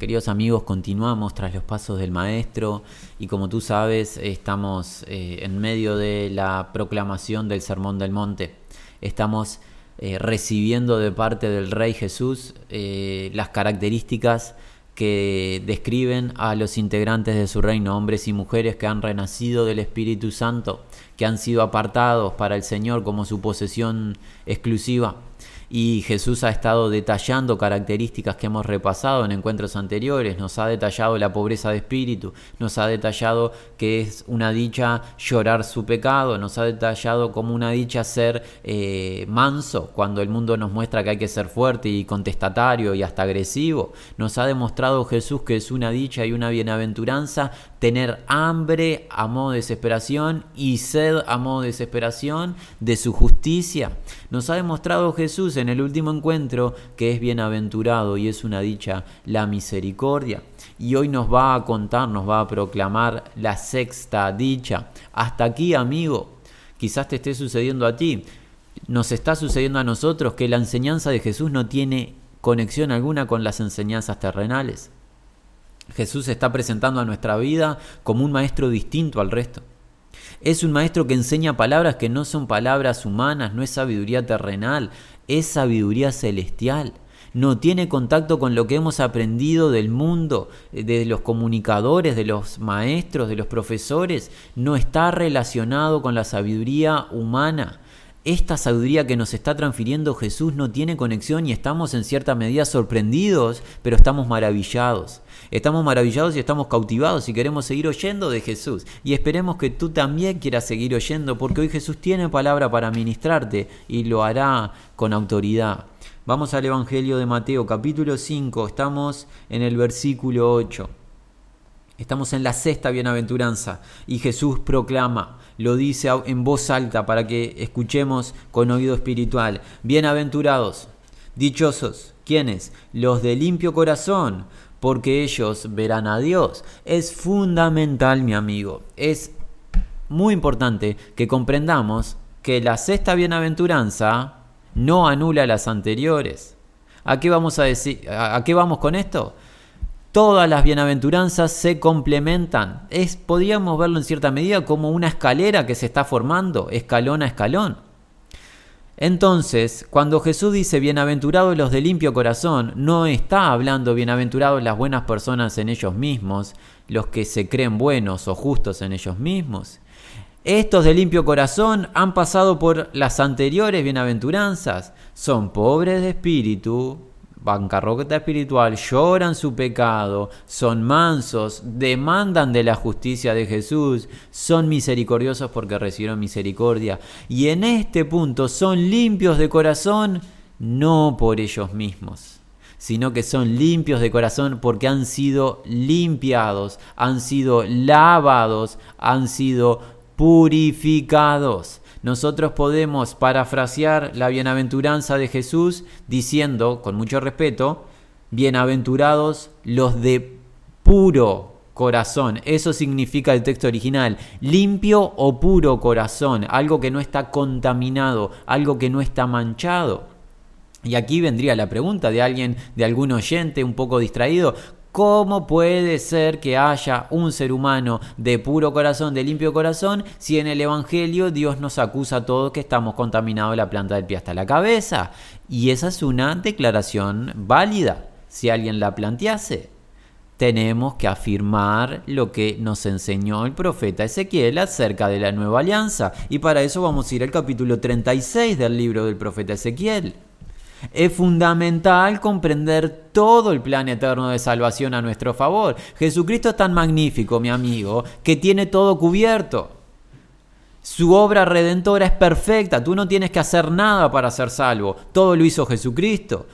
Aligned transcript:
Queridos 0.00 0.28
amigos, 0.28 0.62
continuamos 0.62 1.34
tras 1.34 1.52
los 1.52 1.62
pasos 1.62 1.98
del 1.98 2.10
Maestro 2.10 2.82
y 3.18 3.26
como 3.26 3.50
tú 3.50 3.60
sabes 3.60 4.16
estamos 4.16 5.04
eh, 5.06 5.40
en 5.42 5.58
medio 5.58 5.94
de 5.98 6.30
la 6.32 6.70
proclamación 6.72 7.50
del 7.50 7.60
Sermón 7.60 7.98
del 7.98 8.10
Monte. 8.10 8.54
Estamos 9.02 9.60
eh, 9.98 10.18
recibiendo 10.18 10.98
de 10.98 11.12
parte 11.12 11.50
del 11.50 11.70
Rey 11.70 11.92
Jesús 11.92 12.54
eh, 12.70 13.30
las 13.34 13.50
características 13.50 14.54
que 14.94 15.62
describen 15.66 16.32
a 16.36 16.54
los 16.54 16.78
integrantes 16.78 17.34
de 17.34 17.46
su 17.46 17.60
reino, 17.60 17.94
hombres 17.94 18.26
y 18.26 18.32
mujeres 18.32 18.76
que 18.76 18.86
han 18.86 19.02
renacido 19.02 19.66
del 19.66 19.80
Espíritu 19.80 20.30
Santo, 20.30 20.82
que 21.18 21.26
han 21.26 21.36
sido 21.36 21.60
apartados 21.60 22.32
para 22.32 22.56
el 22.56 22.62
Señor 22.62 23.04
como 23.04 23.26
su 23.26 23.42
posesión 23.42 24.16
exclusiva 24.46 25.16
y 25.72 26.02
Jesús 26.02 26.42
ha 26.42 26.50
estado 26.50 26.90
detallando 26.90 27.56
características 27.56 28.34
que 28.34 28.46
hemos 28.46 28.66
repasado 28.66 29.24
en 29.24 29.30
encuentros 29.30 29.76
anteriores, 29.76 30.36
nos 30.36 30.58
ha 30.58 30.66
detallado 30.66 31.16
la 31.16 31.32
pobreza 31.32 31.70
de 31.70 31.76
espíritu, 31.76 32.34
nos 32.58 32.76
ha 32.76 32.88
detallado 32.88 33.52
que 33.76 34.00
es 34.00 34.24
una 34.26 34.50
dicha 34.50 35.02
llorar 35.16 35.62
su 35.62 35.86
pecado, 35.86 36.38
nos 36.38 36.58
ha 36.58 36.64
detallado 36.64 37.30
como 37.30 37.54
una 37.54 37.70
dicha 37.70 38.02
ser 38.02 38.42
eh, 38.64 39.24
manso 39.28 39.92
cuando 39.94 40.22
el 40.22 40.28
mundo 40.28 40.56
nos 40.56 40.72
muestra 40.72 41.04
que 41.04 41.10
hay 41.10 41.18
que 41.18 41.28
ser 41.28 41.46
fuerte 41.46 41.88
y 41.88 42.04
contestatario 42.04 42.92
y 42.94 43.04
hasta 43.04 43.22
agresivo, 43.22 43.92
nos 44.16 44.38
ha 44.38 44.46
demostrado 44.46 45.04
Jesús 45.04 45.42
que 45.42 45.54
es 45.54 45.70
una 45.70 45.90
dicha 45.90 46.26
y 46.26 46.32
una 46.32 46.50
bienaventuranza 46.50 47.52
tener 47.78 48.22
hambre 48.26 49.06
a 49.08 49.26
modo 49.28 49.52
de 49.52 49.56
desesperación 49.56 50.44
y 50.54 50.78
sed 50.78 51.18
a 51.26 51.38
modo 51.38 51.62
de 51.62 51.68
desesperación 51.68 52.56
de 52.80 52.96
su 52.96 53.12
justicia. 53.12 53.92
Nos 54.30 54.50
ha 54.50 54.54
demostrado 54.54 55.12
Jesús 55.12 55.56
en 55.60 55.68
el 55.68 55.80
último 55.80 56.10
encuentro 56.10 56.74
que 56.96 57.12
es 57.12 57.20
bienaventurado 57.20 58.16
y 58.16 58.28
es 58.28 58.44
una 58.44 58.60
dicha 58.60 59.04
la 59.24 59.46
misericordia. 59.46 60.42
Y 60.78 60.94
hoy 60.94 61.08
nos 61.08 61.32
va 61.32 61.54
a 61.54 61.64
contar, 61.64 62.08
nos 62.08 62.28
va 62.28 62.40
a 62.40 62.48
proclamar 62.48 63.24
la 63.36 63.56
sexta 63.56 64.32
dicha. 64.32 64.88
Hasta 65.12 65.44
aquí, 65.44 65.74
amigo, 65.74 66.38
quizás 66.78 67.08
te 67.08 67.16
esté 67.16 67.34
sucediendo 67.34 67.86
a 67.86 67.96
ti. 67.96 68.24
Nos 68.86 69.12
está 69.12 69.36
sucediendo 69.36 69.78
a 69.78 69.84
nosotros 69.84 70.34
que 70.34 70.48
la 70.48 70.56
enseñanza 70.56 71.10
de 71.10 71.20
Jesús 71.20 71.50
no 71.50 71.66
tiene 71.66 72.14
conexión 72.40 72.90
alguna 72.90 73.26
con 73.26 73.44
las 73.44 73.60
enseñanzas 73.60 74.18
terrenales. 74.18 74.90
Jesús 75.94 76.28
está 76.28 76.52
presentando 76.52 77.00
a 77.00 77.04
nuestra 77.04 77.36
vida 77.36 77.78
como 78.02 78.24
un 78.24 78.32
maestro 78.32 78.70
distinto 78.70 79.20
al 79.20 79.30
resto. 79.30 79.62
Es 80.40 80.62
un 80.62 80.72
maestro 80.72 81.06
que 81.06 81.14
enseña 81.14 81.56
palabras 81.56 81.96
que 81.96 82.08
no 82.08 82.24
son 82.24 82.46
palabras 82.46 83.04
humanas, 83.04 83.52
no 83.52 83.62
es 83.62 83.70
sabiduría 83.70 84.24
terrenal, 84.24 84.90
es 85.38 85.46
sabiduría 85.46 86.12
celestial. 86.12 86.92
No 87.32 87.58
tiene 87.58 87.88
contacto 87.88 88.40
con 88.40 88.56
lo 88.56 88.66
que 88.66 88.74
hemos 88.74 88.98
aprendido 88.98 89.70
del 89.70 89.88
mundo, 89.88 90.48
eh, 90.72 90.82
de 90.82 91.04
los 91.04 91.20
comunicadores, 91.20 92.16
de 92.16 92.24
los 92.24 92.58
maestros, 92.58 93.28
de 93.28 93.36
los 93.36 93.46
profesores. 93.46 94.32
No 94.56 94.74
está 94.74 95.12
relacionado 95.12 96.02
con 96.02 96.14
la 96.14 96.24
sabiduría 96.24 97.06
humana 97.12 97.80
esta 98.24 98.58
sabiduría 98.58 99.06
que 99.06 99.16
nos 99.16 99.32
está 99.32 99.56
transfiriendo 99.56 100.14
Jesús 100.14 100.52
no 100.54 100.70
tiene 100.70 100.98
conexión 100.98 101.46
y 101.46 101.52
estamos 101.52 101.94
en 101.94 102.04
cierta 102.04 102.34
medida 102.34 102.66
sorprendidos, 102.66 103.62
pero 103.80 103.96
estamos 103.96 104.26
maravillados. 104.26 105.22
Estamos 105.50 105.82
maravillados 105.84 106.36
y 106.36 106.38
estamos 106.38 106.66
cautivados 106.66 107.30
y 107.30 107.32
queremos 107.32 107.64
seguir 107.64 107.88
oyendo 107.88 108.28
de 108.28 108.42
Jesús. 108.42 108.86
Y 109.04 109.14
esperemos 109.14 109.56
que 109.56 109.70
tú 109.70 109.88
también 109.88 110.38
quieras 110.38 110.66
seguir 110.66 110.94
oyendo, 110.94 111.38
porque 111.38 111.62
hoy 111.62 111.70
Jesús 111.70 111.96
tiene 111.96 112.28
palabra 112.28 112.70
para 112.70 112.90
ministrarte 112.90 113.68
y 113.88 114.04
lo 114.04 114.22
hará 114.22 114.74
con 114.96 115.14
autoridad. 115.14 115.86
Vamos 116.26 116.52
al 116.52 116.66
Evangelio 116.66 117.16
de 117.16 117.24
Mateo, 117.24 117.64
capítulo 117.64 118.18
5, 118.18 118.66
estamos 118.66 119.28
en 119.48 119.62
el 119.62 119.78
versículo 119.78 120.52
8. 120.52 120.99
Estamos 122.00 122.32
en 122.32 122.42
la 122.42 122.54
sexta 122.54 122.88
bienaventuranza 122.88 123.82
y 124.06 124.20
Jesús 124.20 124.60
proclama, 124.60 125.36
lo 125.58 125.76
dice 125.76 126.08
en 126.24 126.44
voz 126.44 126.70
alta 126.70 127.04
para 127.04 127.26
que 127.26 127.56
escuchemos 127.58 128.34
con 128.50 128.70
oído 128.70 128.94
espiritual. 128.94 129.60
Bienaventurados, 129.82 130.88
dichosos, 131.36 132.14
¿quiénes? 132.24 132.72
Los 132.94 133.22
de 133.22 133.36
limpio 133.36 133.74
corazón, 133.74 134.46
porque 134.80 135.22
ellos 135.22 135.74
verán 135.74 136.06
a 136.06 136.18
Dios. 136.20 136.64
Es 136.86 137.14
fundamental, 137.14 138.22
mi 138.22 138.32
amigo, 138.32 138.80
es 138.96 139.32
muy 140.08 140.32
importante 140.32 140.96
que 141.14 141.28
comprendamos 141.28 142.16
que 142.40 142.62
la 142.62 142.78
sexta 142.78 143.14
bienaventuranza 143.14 144.36
no 144.74 145.06
anula 145.06 145.46
las 145.46 145.68
anteriores. 145.68 146.56
¿A 147.04 147.20
qué 147.20 147.28
vamos 147.28 147.58
a 147.58 147.64
decir? 147.64 148.08
¿A 148.10 148.42
qué 148.42 148.54
vamos 148.54 148.78
con 148.78 148.94
esto? 148.94 149.34
Todas 150.12 150.48
las 150.48 150.64
bienaventuranzas 150.64 151.52
se 151.52 151.78
complementan. 151.78 152.88
Es, 152.90 153.16
podríamos 153.16 153.78
verlo 153.78 153.98
en 153.98 154.04
cierta 154.04 154.32
medida 154.32 154.64
como 154.64 154.90
una 154.90 155.06
escalera 155.06 155.66
que 155.66 155.76
se 155.76 155.86
está 155.86 156.04
formando, 156.04 156.68
escalón 156.70 157.22
a 157.22 157.26
escalón. 157.26 157.78
Entonces, 158.96 159.86
cuando 159.88 160.18
Jesús 160.20 160.52
dice 160.52 160.80
bienaventurados 160.80 161.56
los 161.56 161.70
de 161.70 161.80
limpio 161.80 162.12
corazón, 162.12 162.72
no 162.74 163.06
está 163.06 163.52
hablando 163.52 163.94
bienaventurados 163.94 164.62
las 164.62 164.76
buenas 164.76 165.02
personas 165.02 165.56
en 165.58 165.68
ellos 165.68 165.94
mismos, 165.94 166.54
los 166.88 167.06
que 167.06 167.24
se 167.24 167.48
creen 167.48 167.78
buenos 167.78 168.26
o 168.26 168.34
justos 168.34 168.82
en 168.82 168.92
ellos 168.92 169.18
mismos. 169.18 169.78
Estos 170.42 170.84
de 170.84 170.94
limpio 170.94 171.24
corazón 171.24 171.88
han 171.94 172.14
pasado 172.14 172.58
por 172.58 172.90
las 172.92 173.20
anteriores 173.20 173.84
bienaventuranzas, 173.84 174.92
son 175.14 175.52
pobres 175.52 176.02
de 176.02 176.10
espíritu, 176.10 177.09
bancarrota 177.42 178.16
espiritual, 178.16 178.76
lloran 178.76 179.34
su 179.34 179.54
pecado, 179.54 180.30
son 180.46 180.82
mansos, 180.82 181.62
demandan 181.64 182.52
de 182.52 182.64
la 182.64 182.74
justicia 182.74 183.34
de 183.34 183.46
Jesús, 183.46 184.08
son 184.30 184.68
misericordiosos 184.68 185.50
porque 185.50 185.78
recibieron 185.78 186.18
misericordia. 186.18 187.00
Y 187.28 187.48
en 187.48 187.64
este 187.64 188.04
punto 188.04 188.48
son 188.48 188.90
limpios 188.90 189.38
de 189.38 189.48
corazón, 189.48 190.20
no 190.58 191.16
por 191.18 191.40
ellos 191.40 191.72
mismos 191.72 192.36
sino 192.80 193.12
que 193.12 193.22
son 193.22 193.58
limpios 193.58 194.00
de 194.00 194.10
corazón 194.10 194.58
porque 194.62 194.88
han 194.88 195.04
sido 195.04 195.62
limpiados, 195.66 196.78
han 196.96 197.20
sido 197.20 197.62
lavados, 197.62 198.78
han 198.96 199.28
sido 199.28 199.82
purificados 200.16 201.79
nosotros 202.02 202.52
podemos 202.52 203.14
parafrasear 203.14 204.12
la 204.14 204.28
bienaventuranza 204.28 205.18
de 205.18 205.28
Jesús 205.28 205.84
diciendo, 206.08 206.80
con 206.82 206.94
mucho 206.94 207.20
respeto, 207.20 207.84
bienaventurados 208.30 209.50
los 209.64 210.00
de 210.00 210.38
puro 210.82 211.60
corazón. 211.74 212.40
Eso 212.44 212.72
significa 212.72 213.34
el 213.34 213.42
texto 213.42 213.66
original, 213.66 214.18
limpio 214.40 215.02
o 215.16 215.40
puro 215.40 215.78
corazón, 215.80 216.46
algo 216.48 216.80
que 216.80 216.90
no 216.90 217.00
está 217.00 217.30
contaminado, 217.30 218.30
algo 218.46 218.78
que 218.78 218.90
no 218.90 219.00
está 219.00 219.26
manchado. 219.26 220.08
Y 220.82 220.94
aquí 220.94 221.20
vendría 221.20 221.54
la 221.56 221.68
pregunta 221.68 222.10
de 222.10 222.22
alguien, 222.22 222.56
de 222.76 222.84
algún 222.86 223.12
oyente 223.12 223.62
un 223.62 223.74
poco 223.74 223.98
distraído, 223.98 224.54
¿Cómo 224.92 225.46
puede 225.46 226.00
ser 226.00 226.40
que 226.40 226.56
haya 226.56 227.06
un 227.10 227.30
ser 227.30 227.52
humano 227.52 228.00
de 228.16 228.40
puro 228.40 228.72
corazón, 228.72 229.14
de 229.14 229.22
limpio 229.22 229.52
corazón, 229.52 230.02
si 230.18 230.40
en 230.40 230.48
el 230.48 230.60
Evangelio 230.60 231.30
Dios 231.30 231.60
nos 231.60 231.78
acusa 231.78 232.16
a 232.16 232.26
todos 232.26 232.50
que 232.50 232.58
estamos 232.58 232.94
contaminados 232.94 233.52
de 233.52 233.58
la 233.58 233.70
planta 233.70 233.94
del 233.94 234.06
pie 234.06 234.16
hasta 234.16 234.34
la 234.34 234.46
cabeza? 234.46 235.12
Y 235.48 235.70
esa 235.70 235.88
es 235.88 236.02
una 236.02 236.34
declaración 236.34 237.32
válida, 237.36 238.08
si 238.26 238.50
alguien 238.50 238.80
la 238.80 238.96
plantease. 238.96 239.70
Tenemos 240.36 240.94
que 240.94 241.06
afirmar 241.06 242.02
lo 242.06 242.32
que 242.32 242.56
nos 242.58 242.84
enseñó 242.84 243.46
el 243.46 243.52
profeta 243.52 244.02
Ezequiel 244.02 244.58
acerca 244.58 245.06
de 245.06 245.20
la 245.20 245.30
nueva 245.30 245.60
alianza. 245.60 246.12
Y 246.28 246.40
para 246.40 246.62
eso 246.62 246.82
vamos 246.82 247.12
a 247.12 247.14
ir 247.14 247.22
al 247.22 247.30
capítulo 247.30 247.78
36 247.78 248.58
del 248.58 248.76
libro 248.76 249.04
del 249.04 249.16
profeta 249.16 249.52
Ezequiel. 249.52 250.14
Es 250.92 251.12
fundamental 251.12 252.20
comprender 252.20 253.08
todo 253.12 253.52
el 253.52 253.60
plan 253.60 253.88
eterno 253.88 254.28
de 254.28 254.38
salvación 254.38 254.94
a 254.94 255.02
nuestro 255.02 255.34
favor. 255.34 255.76
Jesucristo 255.98 256.50
es 256.50 256.56
tan 256.56 256.72
magnífico, 256.72 257.40
mi 257.40 257.50
amigo, 257.50 258.04
que 258.22 258.36
tiene 258.36 258.66
todo 258.66 258.98
cubierto. 258.98 259.70
Su 260.82 261.12
obra 261.12 261.44
redentora 261.44 262.06
es 262.06 262.12
perfecta, 262.12 262.82
tú 262.82 262.94
no 262.94 263.06
tienes 263.06 263.30
que 263.30 263.38
hacer 263.38 263.70
nada 263.70 264.10
para 264.10 264.30
ser 264.30 264.48
salvo, 264.48 264.96
todo 265.12 265.36
lo 265.36 265.44
hizo 265.44 265.66
Jesucristo. 265.66 266.46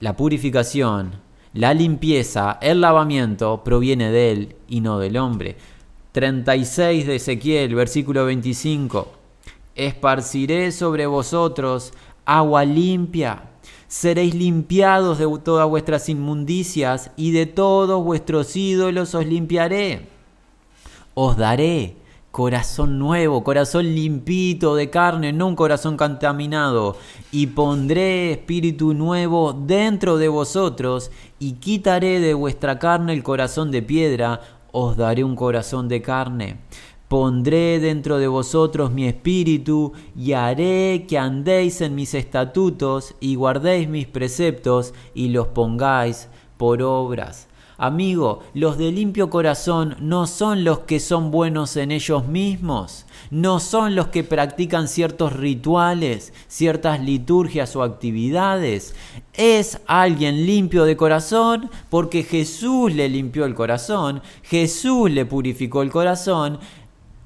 La 0.00 0.14
purificación, 0.14 1.12
la 1.54 1.72
limpieza, 1.72 2.58
el 2.60 2.82
lavamiento 2.82 3.64
proviene 3.64 4.10
de 4.10 4.32
Él 4.32 4.56
y 4.68 4.80
no 4.80 4.98
del 4.98 5.16
hombre. 5.16 5.56
36 6.12 7.06
de 7.06 7.16
Ezequiel, 7.16 7.74
versículo 7.74 8.24
25. 8.26 9.08
Esparciré 9.74 10.70
sobre 10.72 11.06
vosotros 11.06 11.92
agua 12.38 12.64
limpia. 12.64 13.42
Seréis 13.88 14.34
limpiados 14.34 15.18
de 15.18 15.26
todas 15.42 15.68
vuestras 15.68 16.08
inmundicias 16.08 17.10
y 17.16 17.32
de 17.32 17.46
todos 17.46 18.04
vuestros 18.04 18.54
ídolos 18.54 19.16
os 19.16 19.26
limpiaré. 19.26 20.06
Os 21.14 21.36
daré 21.36 21.96
corazón 22.30 23.00
nuevo, 23.00 23.42
corazón 23.42 23.92
limpito 23.92 24.76
de 24.76 24.90
carne, 24.90 25.32
no 25.32 25.48
un 25.48 25.56
corazón 25.56 25.96
contaminado. 25.96 26.96
Y 27.32 27.48
pondré 27.48 28.30
espíritu 28.30 28.94
nuevo 28.94 29.52
dentro 29.52 30.16
de 30.16 30.28
vosotros, 30.28 31.10
y 31.40 31.54
quitaré 31.54 32.20
de 32.20 32.34
vuestra 32.34 32.78
carne 32.78 33.12
el 33.12 33.24
corazón 33.24 33.72
de 33.72 33.82
piedra, 33.82 34.40
os 34.70 34.96
daré 34.96 35.24
un 35.24 35.34
corazón 35.34 35.88
de 35.88 36.00
carne. 36.00 36.58
Pondré 37.10 37.80
dentro 37.80 38.18
de 38.18 38.28
vosotros 38.28 38.92
mi 38.92 39.04
espíritu, 39.04 39.92
y 40.16 40.34
haré 40.34 41.06
que 41.08 41.18
andéis 41.18 41.80
en 41.80 41.96
mis 41.96 42.14
estatutos, 42.14 43.16
y 43.18 43.34
guardéis 43.34 43.88
mis 43.88 44.06
preceptos, 44.06 44.94
y 45.12 45.30
los 45.30 45.48
pongáis 45.48 46.28
por 46.56 46.82
obras. 46.82 47.48
Amigo, 47.82 48.40
los 48.52 48.76
de 48.76 48.92
limpio 48.92 49.30
corazón 49.30 49.96
no 50.00 50.26
son 50.26 50.64
los 50.64 50.80
que 50.80 51.00
son 51.00 51.30
buenos 51.30 51.76
en 51.78 51.92
ellos 51.92 52.28
mismos, 52.28 53.06
no 53.30 53.58
son 53.58 53.94
los 53.94 54.08
que 54.08 54.22
practican 54.22 54.86
ciertos 54.86 55.32
rituales, 55.32 56.34
ciertas 56.46 57.00
liturgias 57.00 57.74
o 57.76 57.82
actividades. 57.82 58.94
Es 59.32 59.80
alguien 59.86 60.44
limpio 60.44 60.84
de 60.84 60.98
corazón 60.98 61.70
porque 61.88 62.22
Jesús 62.22 62.92
le 62.92 63.08
limpió 63.08 63.46
el 63.46 63.54
corazón, 63.54 64.20
Jesús 64.42 65.10
le 65.10 65.24
purificó 65.24 65.80
el 65.80 65.90
corazón 65.90 66.58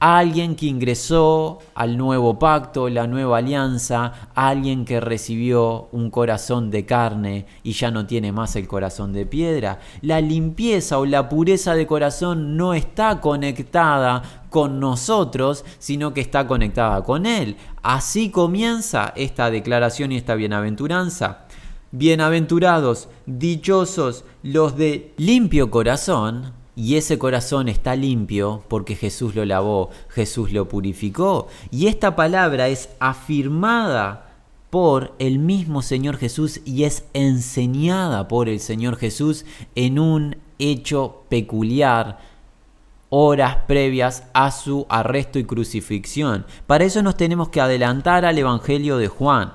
alguien 0.00 0.54
que 0.54 0.66
ingresó 0.66 1.60
al 1.74 1.96
nuevo 1.96 2.38
pacto, 2.38 2.88
la 2.88 3.06
nueva 3.06 3.38
alianza, 3.38 4.30
alguien 4.34 4.84
que 4.84 5.00
recibió 5.00 5.88
un 5.92 6.10
corazón 6.10 6.70
de 6.70 6.84
carne 6.84 7.46
y 7.62 7.72
ya 7.72 7.90
no 7.90 8.06
tiene 8.06 8.32
más 8.32 8.56
el 8.56 8.68
corazón 8.68 9.12
de 9.12 9.24
piedra. 9.26 9.80
La 10.02 10.20
limpieza 10.20 10.98
o 10.98 11.06
la 11.06 11.28
pureza 11.28 11.74
de 11.74 11.86
corazón 11.86 12.56
no 12.56 12.74
está 12.74 13.20
conectada 13.20 14.44
con 14.50 14.78
nosotros, 14.78 15.64
sino 15.78 16.12
que 16.12 16.20
está 16.20 16.46
conectada 16.46 17.02
con 17.02 17.26
Él. 17.26 17.56
Así 17.82 18.30
comienza 18.30 19.12
esta 19.16 19.50
declaración 19.50 20.12
y 20.12 20.16
esta 20.16 20.34
bienaventuranza. 20.34 21.46
Bienaventurados, 21.92 23.08
dichosos 23.24 24.24
los 24.42 24.76
de 24.76 25.14
limpio 25.16 25.70
corazón, 25.70 26.52
y 26.76 26.96
ese 26.96 27.18
corazón 27.18 27.68
está 27.68 27.94
limpio 27.96 28.64
porque 28.68 28.96
Jesús 28.96 29.34
lo 29.34 29.44
lavó, 29.44 29.90
Jesús 30.08 30.52
lo 30.52 30.68
purificó. 30.68 31.48
Y 31.70 31.86
esta 31.86 32.16
palabra 32.16 32.68
es 32.68 32.88
afirmada 32.98 34.32
por 34.70 35.14
el 35.20 35.38
mismo 35.38 35.82
Señor 35.82 36.16
Jesús 36.16 36.60
y 36.64 36.82
es 36.82 37.04
enseñada 37.12 38.26
por 38.26 38.48
el 38.48 38.58
Señor 38.58 38.96
Jesús 38.96 39.44
en 39.76 40.00
un 40.00 40.36
hecho 40.58 41.22
peculiar 41.28 42.18
horas 43.08 43.58
previas 43.68 44.24
a 44.32 44.50
su 44.50 44.86
arresto 44.88 45.38
y 45.38 45.44
crucifixión. 45.44 46.44
Para 46.66 46.84
eso 46.84 47.02
nos 47.02 47.16
tenemos 47.16 47.50
que 47.50 47.60
adelantar 47.60 48.24
al 48.24 48.36
Evangelio 48.36 48.96
de 48.98 49.06
Juan, 49.06 49.52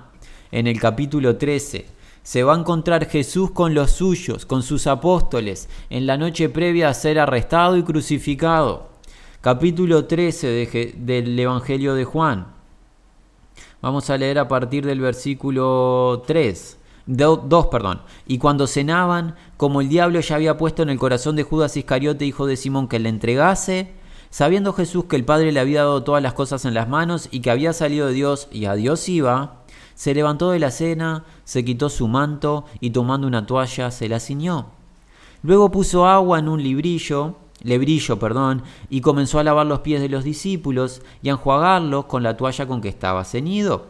en 0.52 0.68
el 0.68 0.80
capítulo 0.80 1.36
13 1.36 1.99
se 2.30 2.44
va 2.44 2.54
a 2.54 2.60
encontrar 2.60 3.08
Jesús 3.08 3.50
con 3.50 3.74
los 3.74 3.90
suyos, 3.90 4.46
con 4.46 4.62
sus 4.62 4.86
apóstoles, 4.86 5.68
en 5.90 6.06
la 6.06 6.16
noche 6.16 6.48
previa 6.48 6.88
a 6.88 6.94
ser 6.94 7.18
arrestado 7.18 7.76
y 7.76 7.82
crucificado. 7.82 8.90
Capítulo 9.42 10.06
13 10.06 10.94
del 10.96 11.40
Evangelio 11.40 11.96
de 11.96 12.06
Juan. 12.06 12.46
Vamos 13.82 14.12
a 14.12 14.18
leer 14.20 14.38
a 14.38 14.48
partir 14.48 14.86
del 14.86 15.00
versículo 15.00 16.22
3. 16.28 16.78
2, 17.08 17.66
perdón. 17.72 18.04
Y 18.28 18.38
cuando 18.38 18.68
cenaban, 18.68 19.34
como 19.58 19.82
el 19.82 19.90
diablo 19.90 20.20
ya 20.20 20.36
había 20.36 20.56
puesto 20.56 20.84
en 20.84 20.90
el 20.92 21.00
corazón 21.00 21.36
de 21.36 21.42
Judas 21.42 21.78
Iscariote, 21.78 22.26
hijo 22.26 22.46
de 22.46 22.58
Simón, 22.58 22.88
que 22.88 23.00
le 23.00 23.10
entregase, 23.10 23.92
sabiendo 24.30 24.74
Jesús 24.74 25.06
que 25.06 25.16
el 25.16 25.26
Padre 25.26 25.52
le 25.52 25.62
había 25.62 25.80
dado 25.80 26.04
todas 26.04 26.22
las 26.22 26.34
cosas 26.34 26.64
en 26.66 26.76
las 26.76 26.88
manos 26.88 27.28
y 27.32 27.40
que 27.40 27.50
había 27.50 27.74
salido 27.74 28.06
de 28.06 28.14
Dios 28.14 28.50
y 28.52 28.66
a 28.66 28.76
Dios 28.76 29.10
iba, 29.10 29.59
se 30.00 30.14
levantó 30.14 30.52
de 30.52 30.60
la 30.60 30.72
cena, 30.72 31.26
se 31.44 31.66
quitó 31.66 31.90
su 31.90 32.08
manto 32.08 32.64
y 32.80 32.92
tomando 32.92 33.28
una 33.28 33.46
toalla 33.46 33.92
se 33.92 34.08
la 34.08 34.22
ciñó. 34.22 34.68
Luego 35.44 35.72
puso 35.72 36.08
agua 36.08 36.40
en 36.40 36.48
un 36.48 36.64
librillo, 36.64 37.36
lebrillo, 37.64 38.18
perdón, 38.18 38.64
y 38.90 39.02
comenzó 39.02 39.40
a 39.40 39.44
lavar 39.44 39.66
los 39.66 39.82
pies 39.82 40.00
de 40.00 40.08
los 40.08 40.24
discípulos 40.24 41.02
y 41.22 41.28
a 41.28 41.34
enjuagarlos 41.34 42.06
con 42.06 42.24
la 42.24 42.38
toalla 42.38 42.66
con 42.66 42.80
que 42.80 42.88
estaba 42.88 43.26
ceñido. 43.26 43.88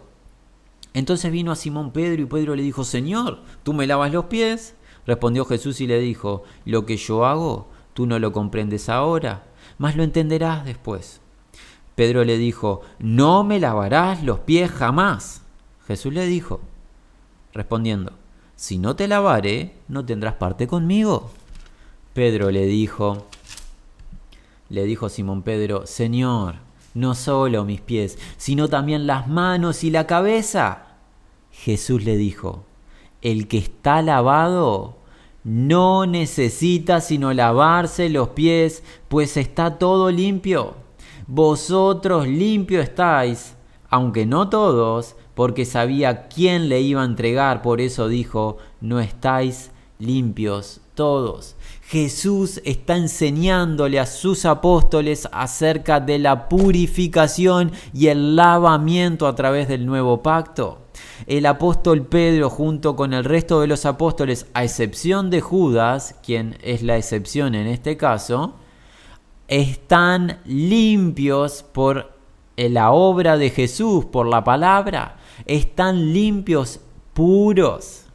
Entonces 0.96 1.32
vino 1.32 1.52
a 1.52 1.56
Simón 1.56 1.92
Pedro 1.92 2.24
y 2.24 2.26
Pedro 2.26 2.56
le 2.56 2.64
dijo, 2.64 2.84
Señor, 2.84 3.42
¿tú 3.62 3.74
me 3.74 3.86
lavas 3.86 4.12
los 4.12 4.26
pies? 4.26 4.74
Respondió 5.06 5.46
Jesús 5.46 5.80
y 5.80 5.86
le 5.86 6.00
dijo, 6.00 6.42
Lo 6.66 6.88
que 6.88 6.98
yo 6.98 7.24
hago, 7.28 7.68
tú 7.94 8.08
no 8.08 8.18
lo 8.18 8.32
comprendes 8.32 8.90
ahora, 8.90 9.44
mas 9.78 9.96
lo 9.96 10.02
entenderás 10.02 10.66
después. 10.66 11.22
Pedro 11.94 12.24
le 12.24 12.40
dijo, 12.40 12.82
No 12.98 13.44
me 13.44 13.60
lavarás 13.60 14.24
los 14.24 14.40
pies 14.40 14.72
jamás. 14.72 15.44
Jesús 15.90 16.14
le 16.14 16.28
dijo, 16.28 16.62
respondiendo, 17.52 18.12
si 18.56 18.78
no 18.78 18.96
te 18.96 19.08
lavare, 19.08 19.74
no 19.88 20.06
tendrás 20.06 20.36
parte 20.36 20.68
conmigo. 20.68 21.32
Pedro 22.14 22.52
le 22.52 22.68
dijo, 22.68 23.26
le 24.70 24.84
dijo 24.84 25.10
Simón 25.10 25.42
Pedro, 25.42 25.88
Señor, 25.88 26.58
no 26.94 27.16
solo 27.16 27.66
mis 27.66 27.82
pies, 27.82 28.20
sino 28.38 28.68
también 28.68 29.08
las 29.08 29.28
manos 29.28 29.84
y 29.84 29.90
la 29.90 30.06
cabeza. 30.06 30.90
Jesús 31.52 32.04
le 32.04 32.18
dijo, 32.18 32.66
el 33.24 33.48
que 33.48 33.58
está 33.58 34.04
lavado 34.04 34.96
no 35.44 36.06
necesita 36.06 37.02
sino 37.02 37.34
lavarse 37.34 38.10
los 38.10 38.30
pies, 38.30 38.84
pues 39.08 39.38
está 39.38 39.80
todo 39.80 40.12
limpio. 40.12 40.76
Vosotros 41.26 42.28
limpio 42.28 42.80
estáis, 42.80 43.56
aunque 43.90 44.26
no 44.26 44.50
todos, 44.50 45.16
porque 45.34 45.66
sabía 45.66 46.28
quién 46.28 46.70
le 46.70 46.82
iba 46.82 47.02
a 47.02 47.06
entregar, 47.06 47.62
por 47.62 47.82
eso 47.82 48.08
dijo, 48.08 48.58
no 48.82 49.00
estáis 49.00 49.72
limpios 50.00 50.82
todos. 50.96 51.56
Jesús 51.84 52.62
está 52.66 52.98
enseñándole 52.98 54.00
a 54.00 54.06
sus 54.06 54.46
apóstoles 54.46 55.28
acerca 55.32 56.00
de 56.00 56.20
la 56.20 56.50
purificación 56.50 57.72
y 57.94 58.08
el 58.08 58.36
lavamiento 58.36 59.28
a 59.28 59.36
través 59.36 59.68
del 59.68 59.86
nuevo 59.86 60.22
pacto. 60.22 60.80
El 61.26 61.46
apóstol 61.46 62.06
Pedro 62.06 62.50
junto 62.50 62.96
con 62.96 63.14
el 63.14 63.24
resto 63.24 63.62
de 63.62 63.68
los 63.68 63.86
apóstoles, 63.86 64.46
a 64.54 64.64
excepción 64.64 65.30
de 65.30 65.42
Judas, 65.42 66.16
quien 66.24 66.58
es 66.62 66.84
la 66.84 66.98
excepción 66.98 67.56
en 67.56 67.68
este 67.68 67.98
caso, 67.98 68.56
están 69.48 70.40
limpios 70.46 71.64
por 71.64 72.19
la 72.68 72.92
obra 72.92 73.38
de 73.38 73.52
Jesús, 73.52 74.04
por 74.04 74.28
la 74.28 74.44
palabra 74.44 75.16
están 75.46 76.14
limpios, 76.14 76.80
puros, 77.14 78.06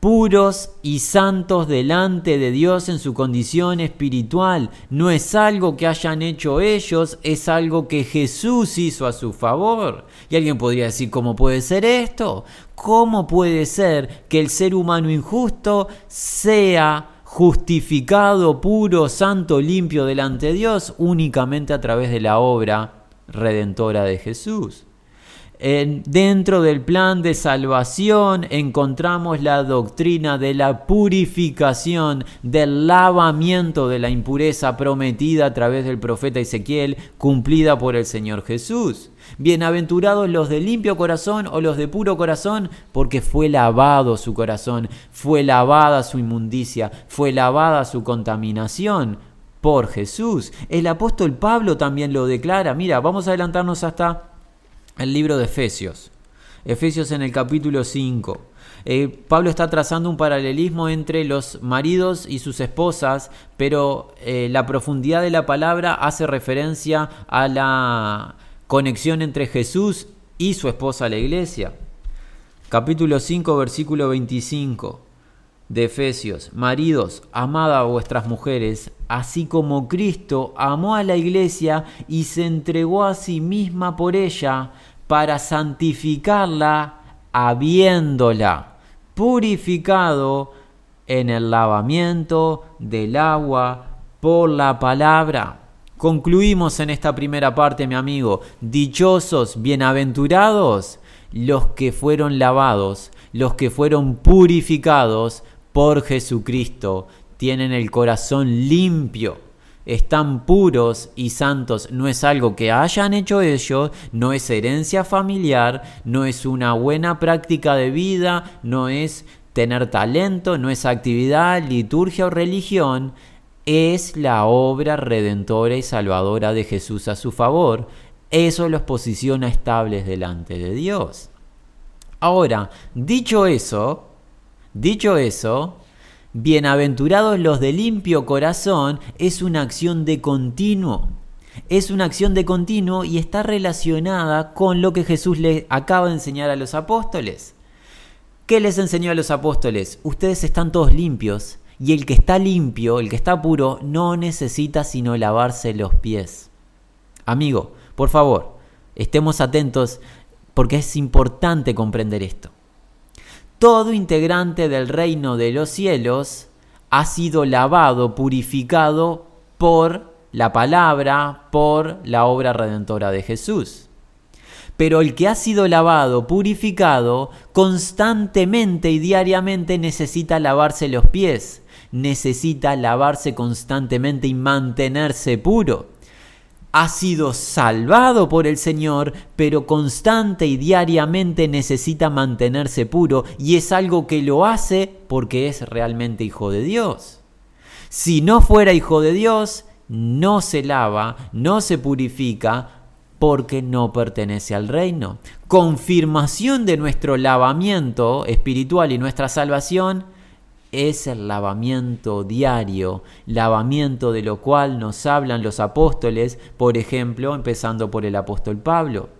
puros 0.00 0.70
y 0.82 0.98
santos 0.98 1.68
delante 1.68 2.38
de 2.38 2.50
Dios 2.50 2.88
en 2.88 2.98
su 2.98 3.14
condición 3.14 3.78
espiritual. 3.80 4.70
No 4.90 5.10
es 5.10 5.34
algo 5.34 5.76
que 5.76 5.86
hayan 5.86 6.22
hecho 6.22 6.60
ellos, 6.60 7.18
es 7.22 7.48
algo 7.48 7.86
que 7.86 8.04
Jesús 8.04 8.78
hizo 8.78 9.06
a 9.06 9.12
su 9.12 9.32
favor. 9.32 10.06
Y 10.28 10.36
alguien 10.36 10.58
podría 10.58 10.86
decir, 10.86 11.10
¿cómo 11.10 11.36
puede 11.36 11.60
ser 11.60 11.84
esto? 11.84 12.44
¿Cómo 12.74 13.26
puede 13.26 13.66
ser 13.66 14.24
que 14.28 14.40
el 14.40 14.50
ser 14.50 14.74
humano 14.74 15.10
injusto 15.10 15.88
sea 16.08 17.22
justificado, 17.22 18.60
puro, 18.60 19.08
santo, 19.08 19.60
limpio 19.60 20.04
delante 20.04 20.46
de 20.46 20.52
Dios 20.54 20.94
únicamente 20.98 21.72
a 21.72 21.80
través 21.80 22.10
de 22.10 22.20
la 22.20 22.40
obra 22.40 23.01
redentora 23.32 24.04
de 24.04 24.18
Jesús? 24.18 24.86
dentro 25.62 26.60
del 26.60 26.80
plan 26.80 27.22
de 27.22 27.34
salvación 27.34 28.46
encontramos 28.50 29.42
la 29.42 29.62
doctrina 29.62 30.36
de 30.36 30.54
la 30.54 30.88
purificación, 30.88 32.24
del 32.42 32.88
lavamiento 32.88 33.88
de 33.88 34.00
la 34.00 34.10
impureza 34.10 34.76
prometida 34.76 35.46
a 35.46 35.54
través 35.54 35.84
del 35.84 36.00
profeta 36.00 36.40
Ezequiel, 36.40 36.96
cumplida 37.16 37.78
por 37.78 37.94
el 37.94 38.06
Señor 38.06 38.44
Jesús. 38.44 39.10
Bienaventurados 39.38 40.28
los 40.28 40.48
de 40.48 40.60
limpio 40.60 40.96
corazón 40.96 41.46
o 41.46 41.60
los 41.60 41.76
de 41.76 41.86
puro 41.86 42.16
corazón, 42.16 42.68
porque 42.90 43.20
fue 43.20 43.48
lavado 43.48 44.16
su 44.16 44.34
corazón, 44.34 44.88
fue 45.12 45.44
lavada 45.44 46.02
su 46.02 46.18
inmundicia, 46.18 46.90
fue 47.06 47.30
lavada 47.30 47.84
su 47.84 48.02
contaminación 48.02 49.18
por 49.62 49.88
Jesús. 49.88 50.52
El 50.68 50.86
apóstol 50.88 51.32
Pablo 51.32 51.78
también 51.78 52.12
lo 52.12 52.26
declara. 52.26 52.74
Mira, 52.74 53.00
vamos 53.00 53.26
a 53.26 53.30
adelantarnos 53.30 53.84
hasta 53.84 54.24
el 54.98 55.14
libro 55.14 55.38
de 55.38 55.46
Efesios. 55.46 56.10
Efesios 56.66 57.10
en 57.12 57.22
el 57.22 57.32
capítulo 57.32 57.84
5. 57.84 58.40
Eh, 58.84 59.08
Pablo 59.28 59.48
está 59.48 59.70
trazando 59.70 60.10
un 60.10 60.16
paralelismo 60.16 60.88
entre 60.88 61.24
los 61.24 61.62
maridos 61.62 62.26
y 62.28 62.40
sus 62.40 62.58
esposas, 62.60 63.30
pero 63.56 64.14
eh, 64.20 64.48
la 64.50 64.66
profundidad 64.66 65.22
de 65.22 65.30
la 65.30 65.46
palabra 65.46 65.94
hace 65.94 66.26
referencia 66.26 67.08
a 67.28 67.46
la 67.46 68.34
conexión 68.66 69.22
entre 69.22 69.46
Jesús 69.46 70.08
y 70.38 70.54
su 70.54 70.68
esposa, 70.68 71.08
la 71.08 71.16
iglesia. 71.18 71.72
Capítulo 72.68 73.20
5, 73.20 73.56
versículo 73.56 74.08
25. 74.08 75.11
De 75.72 75.84
Efesios, 75.84 76.50
maridos, 76.52 77.22
amad 77.32 77.74
a 77.74 77.84
vuestras 77.84 78.26
mujeres, 78.26 78.90
así 79.08 79.46
como 79.46 79.88
Cristo 79.88 80.52
amó 80.58 80.94
a 80.94 81.02
la 81.02 81.16
iglesia 81.16 81.86
y 82.08 82.24
se 82.24 82.44
entregó 82.44 83.04
a 83.04 83.14
sí 83.14 83.40
misma 83.40 83.96
por 83.96 84.14
ella 84.14 84.72
para 85.06 85.38
santificarla, 85.38 86.98
habiéndola 87.32 88.74
purificado 89.14 90.52
en 91.06 91.30
el 91.30 91.50
lavamiento 91.50 92.64
del 92.78 93.16
agua 93.16 93.86
por 94.20 94.50
la 94.50 94.78
palabra. 94.78 95.60
Concluimos 95.96 96.80
en 96.80 96.90
esta 96.90 97.14
primera 97.14 97.54
parte, 97.54 97.86
mi 97.86 97.94
amigo, 97.94 98.42
dichosos, 98.60 99.62
bienaventurados 99.62 100.98
los 101.32 101.68
que 101.68 101.92
fueron 101.92 102.38
lavados, 102.38 103.10
los 103.32 103.54
que 103.54 103.70
fueron 103.70 104.16
purificados 104.16 105.42
por 105.72 106.02
Jesucristo, 106.02 107.08
tienen 107.36 107.72
el 107.72 107.90
corazón 107.90 108.68
limpio, 108.68 109.38
están 109.84 110.46
puros 110.46 111.10
y 111.16 111.30
santos. 111.30 111.90
No 111.90 112.06
es 112.06 112.22
algo 112.24 112.54
que 112.54 112.70
hayan 112.70 113.14
hecho 113.14 113.40
ellos, 113.40 113.90
no 114.12 114.32
es 114.32 114.48
herencia 114.48 115.04
familiar, 115.04 115.82
no 116.04 116.24
es 116.24 116.46
una 116.46 116.72
buena 116.74 117.18
práctica 117.18 117.74
de 117.74 117.90
vida, 117.90 118.60
no 118.62 118.88
es 118.88 119.24
tener 119.52 119.90
talento, 119.90 120.56
no 120.58 120.70
es 120.70 120.86
actividad, 120.86 121.62
liturgia 121.62 122.26
o 122.26 122.30
religión, 122.30 123.12
es 123.66 124.16
la 124.16 124.44
obra 124.44 124.96
redentora 124.96 125.76
y 125.76 125.82
salvadora 125.82 126.52
de 126.52 126.64
Jesús 126.64 127.08
a 127.08 127.16
su 127.16 127.32
favor. 127.32 127.88
Eso 128.30 128.68
los 128.68 128.82
posiciona 128.82 129.48
estables 129.48 130.06
delante 130.06 130.58
de 130.58 130.74
Dios. 130.74 131.30
Ahora, 132.20 132.70
dicho 132.94 133.46
eso, 133.46 134.11
dicho 134.74 135.16
eso, 135.16 135.76
bienaventurados 136.32 137.38
los 137.38 137.60
de 137.60 137.72
limpio 137.72 138.26
corazón 138.26 139.00
es 139.18 139.42
una 139.42 139.62
acción 139.62 140.04
de 140.04 140.20
continuo. 140.20 141.08
Es 141.68 141.90
una 141.90 142.06
acción 142.06 142.32
de 142.32 142.44
continuo 142.44 143.04
y 143.04 143.18
está 143.18 143.42
relacionada 143.42 144.54
con 144.54 144.80
lo 144.80 144.92
que 144.92 145.04
Jesús 145.04 145.38
le 145.38 145.66
acaba 145.68 146.06
de 146.06 146.14
enseñar 146.14 146.48
a 146.48 146.56
los 146.56 146.74
apóstoles. 146.74 147.54
¿Qué 148.46 148.60
les 148.60 148.78
enseñó 148.78 149.10
a 149.10 149.14
los 149.14 149.30
apóstoles? 149.30 149.98
Ustedes 150.02 150.44
están 150.44 150.72
todos 150.72 150.94
limpios 150.94 151.58
y 151.78 151.92
el 151.92 152.06
que 152.06 152.14
está 152.14 152.38
limpio, 152.38 153.00
el 153.00 153.10
que 153.10 153.16
está 153.16 153.42
puro, 153.42 153.80
no 153.82 154.16
necesita 154.16 154.84
sino 154.84 155.16
lavarse 155.16 155.74
los 155.74 155.94
pies. 155.94 156.50
Amigo, 157.26 157.72
por 157.96 158.08
favor, 158.08 158.56
estemos 158.94 159.40
atentos 159.40 160.00
porque 160.54 160.76
es 160.76 160.96
importante 160.96 161.74
comprender 161.74 162.22
esto. 162.22 162.51
Todo 163.62 163.92
integrante 163.92 164.68
del 164.68 164.88
reino 164.88 165.36
de 165.36 165.52
los 165.52 165.70
cielos 165.70 166.48
ha 166.90 167.04
sido 167.04 167.44
lavado, 167.44 168.16
purificado 168.16 169.28
por 169.56 170.16
la 170.32 170.52
palabra, 170.52 171.46
por 171.52 172.00
la 172.02 172.24
obra 172.24 172.52
redentora 172.52 173.12
de 173.12 173.22
Jesús. 173.22 173.88
Pero 174.76 175.00
el 175.00 175.14
que 175.14 175.28
ha 175.28 175.36
sido 175.36 175.68
lavado, 175.68 176.26
purificado, 176.26 177.30
constantemente 177.52 178.90
y 178.90 178.98
diariamente 178.98 179.78
necesita 179.78 180.40
lavarse 180.40 180.88
los 180.88 181.06
pies, 181.06 181.62
necesita 181.92 182.74
lavarse 182.74 183.36
constantemente 183.36 184.26
y 184.26 184.34
mantenerse 184.34 185.38
puro 185.38 185.91
ha 186.72 186.88
sido 186.88 187.34
salvado 187.34 188.28
por 188.28 188.46
el 188.46 188.56
Señor, 188.56 189.12
pero 189.36 189.66
constante 189.66 190.46
y 190.46 190.56
diariamente 190.56 191.46
necesita 191.46 192.08
mantenerse 192.08 192.86
puro 192.86 193.24
y 193.38 193.56
es 193.56 193.72
algo 193.72 194.06
que 194.06 194.22
lo 194.22 194.46
hace 194.46 194.90
porque 195.06 195.48
es 195.48 195.62
realmente 195.68 196.24
hijo 196.24 196.50
de 196.50 196.62
Dios. 196.62 197.20
Si 197.90 198.22
no 198.22 198.40
fuera 198.40 198.72
hijo 198.72 199.02
de 199.02 199.12
Dios, 199.12 199.66
no 199.88 200.40
se 200.40 200.62
lava, 200.62 201.16
no 201.32 201.60
se 201.60 201.76
purifica 201.76 202.70
porque 203.18 203.60
no 203.60 203.92
pertenece 203.92 204.54
al 204.54 204.66
reino. 204.66 205.18
Confirmación 205.46 206.64
de 206.64 206.78
nuestro 206.78 207.18
lavamiento 207.18 208.24
espiritual 208.24 208.92
y 208.92 208.98
nuestra 208.98 209.28
salvación 209.28 210.06
es 210.72 211.06
el 211.06 211.28
lavamiento 211.28 212.24
diario, 212.24 213.02
lavamiento 213.26 214.10
de 214.10 214.22
lo 214.22 214.40
cual 214.40 214.78
nos 214.78 215.04
hablan 215.04 215.42
los 215.42 215.60
apóstoles, 215.60 216.38
por 216.56 216.78
ejemplo, 216.78 217.34
empezando 217.34 217.90
por 217.90 218.06
el 218.06 218.16
apóstol 218.16 218.56
Pablo. 218.56 219.10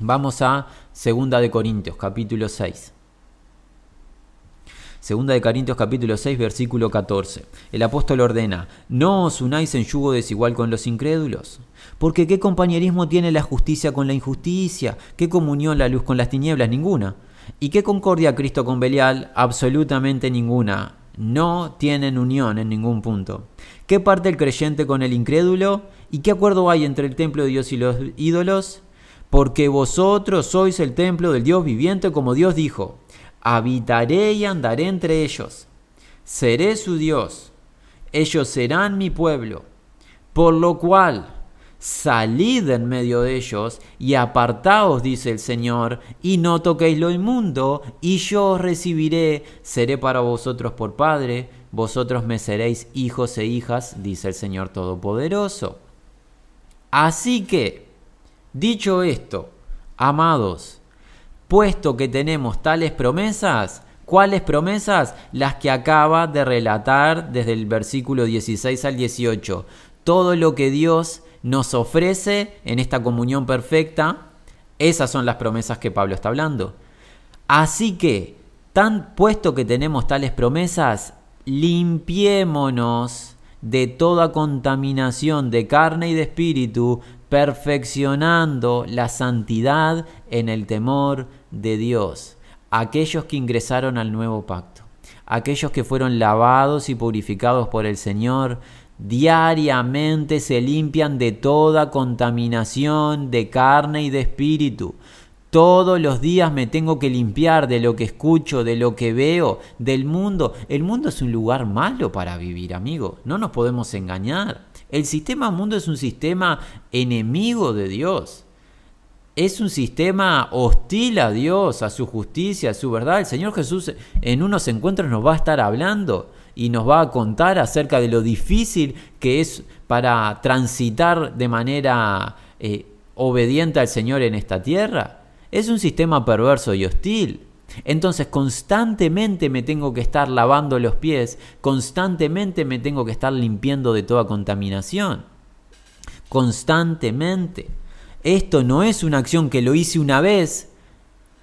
Vamos 0.00 0.42
a 0.42 0.66
Segunda 0.92 1.40
de 1.40 1.50
Corintios, 1.50 1.96
capítulo 1.96 2.48
6. 2.48 2.92
Segunda 5.00 5.32
de 5.32 5.40
Corintios 5.40 5.76
capítulo 5.76 6.16
6 6.16 6.36
versículo 6.36 6.90
14. 6.90 7.46
El 7.70 7.82
apóstol 7.84 8.20
ordena, 8.20 8.66
no 8.88 9.24
os 9.24 9.40
unáis 9.40 9.76
en 9.76 9.84
yugo 9.84 10.10
desigual 10.10 10.54
con 10.54 10.70
los 10.70 10.88
incrédulos. 10.88 11.60
Porque 11.98 12.26
qué 12.26 12.40
compañerismo 12.40 13.08
tiene 13.08 13.30
la 13.30 13.42
justicia 13.42 13.92
con 13.92 14.08
la 14.08 14.12
injusticia, 14.12 14.98
qué 15.16 15.28
comunión 15.28 15.78
la 15.78 15.88
luz 15.88 16.02
con 16.02 16.16
las 16.16 16.30
tinieblas, 16.30 16.68
ninguna. 16.68 17.14
¿Y 17.60 17.70
qué 17.70 17.82
concordia 17.82 18.34
Cristo 18.34 18.64
con 18.64 18.80
Belial? 18.80 19.32
Absolutamente 19.34 20.30
ninguna. 20.30 20.96
No 21.16 21.76
tienen 21.78 22.16
unión 22.18 22.58
en 22.58 22.68
ningún 22.68 23.02
punto. 23.02 23.48
¿Qué 23.86 23.98
parte 23.98 24.28
el 24.28 24.36
creyente 24.36 24.86
con 24.86 25.02
el 25.02 25.12
incrédulo? 25.12 25.82
¿Y 26.10 26.18
qué 26.18 26.30
acuerdo 26.30 26.70
hay 26.70 26.84
entre 26.84 27.06
el 27.06 27.16
templo 27.16 27.42
de 27.42 27.48
Dios 27.48 27.72
y 27.72 27.76
los 27.76 27.96
ídolos? 28.16 28.82
Porque 29.30 29.68
vosotros 29.68 30.46
sois 30.46 30.78
el 30.80 30.94
templo 30.94 31.32
del 31.32 31.42
Dios 31.42 31.64
viviente, 31.64 32.12
como 32.12 32.34
Dios 32.34 32.54
dijo. 32.54 32.98
Habitaré 33.40 34.32
y 34.32 34.44
andaré 34.44 34.86
entre 34.86 35.24
ellos. 35.24 35.66
Seré 36.24 36.76
su 36.76 36.96
Dios. 36.96 37.52
Ellos 38.12 38.48
serán 38.48 38.96
mi 38.96 39.10
pueblo. 39.10 39.64
Por 40.32 40.54
lo 40.54 40.78
cual, 40.78 41.34
salid 41.78 42.68
en 42.70 42.86
medio 42.86 43.22
de 43.22 43.36
ellos 43.36 43.80
y 43.98 44.14
apartaos, 44.14 45.02
dice 45.02 45.30
el 45.30 45.38
Señor, 45.38 46.00
y 46.22 46.38
no 46.38 46.60
toquéis 46.60 46.98
lo 46.98 47.10
inmundo, 47.10 47.82
y 48.00 48.18
yo 48.18 48.52
os 48.52 48.60
recibiré, 48.60 49.44
seré 49.62 49.96
para 49.98 50.20
vosotros 50.20 50.72
por 50.72 50.96
Padre, 50.96 51.48
vosotros 51.70 52.24
me 52.24 52.38
seréis 52.38 52.88
hijos 52.94 53.38
e 53.38 53.44
hijas, 53.44 54.02
dice 54.02 54.28
el 54.28 54.34
Señor 54.34 54.70
Todopoderoso. 54.70 55.78
Así 56.90 57.44
que, 57.44 57.86
dicho 58.52 59.02
esto, 59.02 59.50
amados, 59.96 60.80
puesto 61.46 61.96
que 61.96 62.08
tenemos 62.08 62.62
tales 62.62 62.92
promesas, 62.92 63.82
¿Cuáles 64.08 64.40
promesas? 64.40 65.14
Las 65.32 65.56
que 65.56 65.70
acaba 65.70 66.26
de 66.26 66.42
relatar 66.42 67.30
desde 67.30 67.52
el 67.52 67.66
versículo 67.66 68.24
16 68.24 68.86
al 68.86 68.96
18. 68.96 69.66
Todo 70.02 70.34
lo 70.34 70.54
que 70.54 70.70
Dios 70.70 71.20
nos 71.42 71.74
ofrece 71.74 72.58
en 72.64 72.78
esta 72.78 73.02
comunión 73.02 73.46
perfecta, 73.46 74.28
esas 74.78 75.10
son 75.10 75.26
las 75.26 75.36
promesas 75.36 75.78
que 75.78 75.90
Pablo 75.90 76.14
está 76.14 76.28
hablando. 76.28 76.74
Así 77.48 77.96
que, 77.96 78.36
tan 78.72 79.14
puesto 79.14 79.54
que 79.54 79.64
tenemos 79.64 80.06
tales 80.06 80.30
promesas, 80.30 81.14
limpiémonos 81.44 83.36
de 83.62 83.86
toda 83.86 84.32
contaminación 84.32 85.50
de 85.50 85.66
carne 85.66 86.10
y 86.10 86.14
de 86.14 86.22
espíritu, 86.22 87.00
perfeccionando 87.28 88.84
la 88.88 89.08
santidad 89.08 90.06
en 90.30 90.48
el 90.48 90.66
temor 90.66 91.26
de 91.50 91.76
Dios. 91.76 92.36
Aquellos 92.70 93.24
que 93.24 93.36
ingresaron 93.36 93.98
al 93.98 94.12
nuevo 94.12 94.46
pacto, 94.46 94.82
aquellos 95.26 95.70
que 95.70 95.84
fueron 95.84 96.18
lavados 96.18 96.88
y 96.88 96.94
purificados 96.94 97.68
por 97.68 97.86
el 97.86 97.96
Señor, 97.96 98.60
diariamente 98.98 100.40
se 100.40 100.60
limpian 100.60 101.18
de 101.18 101.32
toda 101.32 101.90
contaminación 101.90 103.30
de 103.30 103.48
carne 103.50 104.02
y 104.02 104.10
de 104.10 104.20
espíritu. 104.20 104.94
Todos 105.50 105.98
los 105.98 106.20
días 106.20 106.52
me 106.52 106.66
tengo 106.66 106.98
que 106.98 107.08
limpiar 107.08 107.68
de 107.68 107.80
lo 107.80 107.96
que 107.96 108.04
escucho, 108.04 108.64
de 108.64 108.76
lo 108.76 108.94
que 108.94 109.14
veo, 109.14 109.60
del 109.78 110.04
mundo. 110.04 110.52
El 110.68 110.82
mundo 110.82 111.08
es 111.08 111.22
un 111.22 111.32
lugar 111.32 111.64
malo 111.64 112.12
para 112.12 112.36
vivir, 112.36 112.74
amigo. 112.74 113.18
No 113.24 113.38
nos 113.38 113.50
podemos 113.50 113.94
engañar. 113.94 114.66
El 114.90 115.06
sistema 115.06 115.50
mundo 115.50 115.76
es 115.76 115.88
un 115.88 115.96
sistema 115.96 116.60
enemigo 116.92 117.72
de 117.72 117.88
Dios. 117.88 118.44
Es 119.38 119.60
un 119.60 119.70
sistema 119.70 120.48
hostil 120.50 121.20
a 121.20 121.30
Dios, 121.30 121.82
a 121.82 121.90
su 121.90 122.06
justicia, 122.06 122.72
a 122.72 122.74
su 122.74 122.90
verdad. 122.90 123.20
El 123.20 123.26
Señor 123.26 123.54
Jesús 123.54 123.92
en 124.20 124.42
unos 124.42 124.66
encuentros 124.66 125.08
nos 125.08 125.24
va 125.24 125.34
a 125.34 125.36
estar 125.36 125.60
hablando 125.60 126.32
y 126.56 126.70
nos 126.70 126.88
va 126.88 127.02
a 127.02 127.10
contar 127.12 127.56
acerca 127.60 128.00
de 128.00 128.08
lo 128.08 128.20
difícil 128.20 128.96
que 129.20 129.40
es 129.40 129.62
para 129.86 130.40
transitar 130.42 131.36
de 131.36 131.46
manera 131.46 132.34
eh, 132.58 132.84
obediente 133.14 133.78
al 133.78 133.86
Señor 133.86 134.22
en 134.22 134.34
esta 134.34 134.60
tierra. 134.60 135.20
Es 135.52 135.68
un 135.68 135.78
sistema 135.78 136.24
perverso 136.24 136.74
y 136.74 136.84
hostil. 136.84 137.46
Entonces 137.84 138.26
constantemente 138.26 139.50
me 139.50 139.62
tengo 139.62 139.94
que 139.94 140.00
estar 140.00 140.28
lavando 140.28 140.80
los 140.80 140.96
pies, 140.96 141.38
constantemente 141.60 142.64
me 142.64 142.80
tengo 142.80 143.04
que 143.04 143.12
estar 143.12 143.32
limpiando 143.32 143.92
de 143.92 144.02
toda 144.02 144.26
contaminación. 144.26 145.26
Constantemente. 146.28 147.68
Esto 148.24 148.64
no 148.64 148.82
es 148.82 149.04
una 149.04 149.18
acción 149.18 149.48
que 149.48 149.62
lo 149.62 149.74
hice 149.74 149.98
una 149.98 150.20
vez 150.20 150.68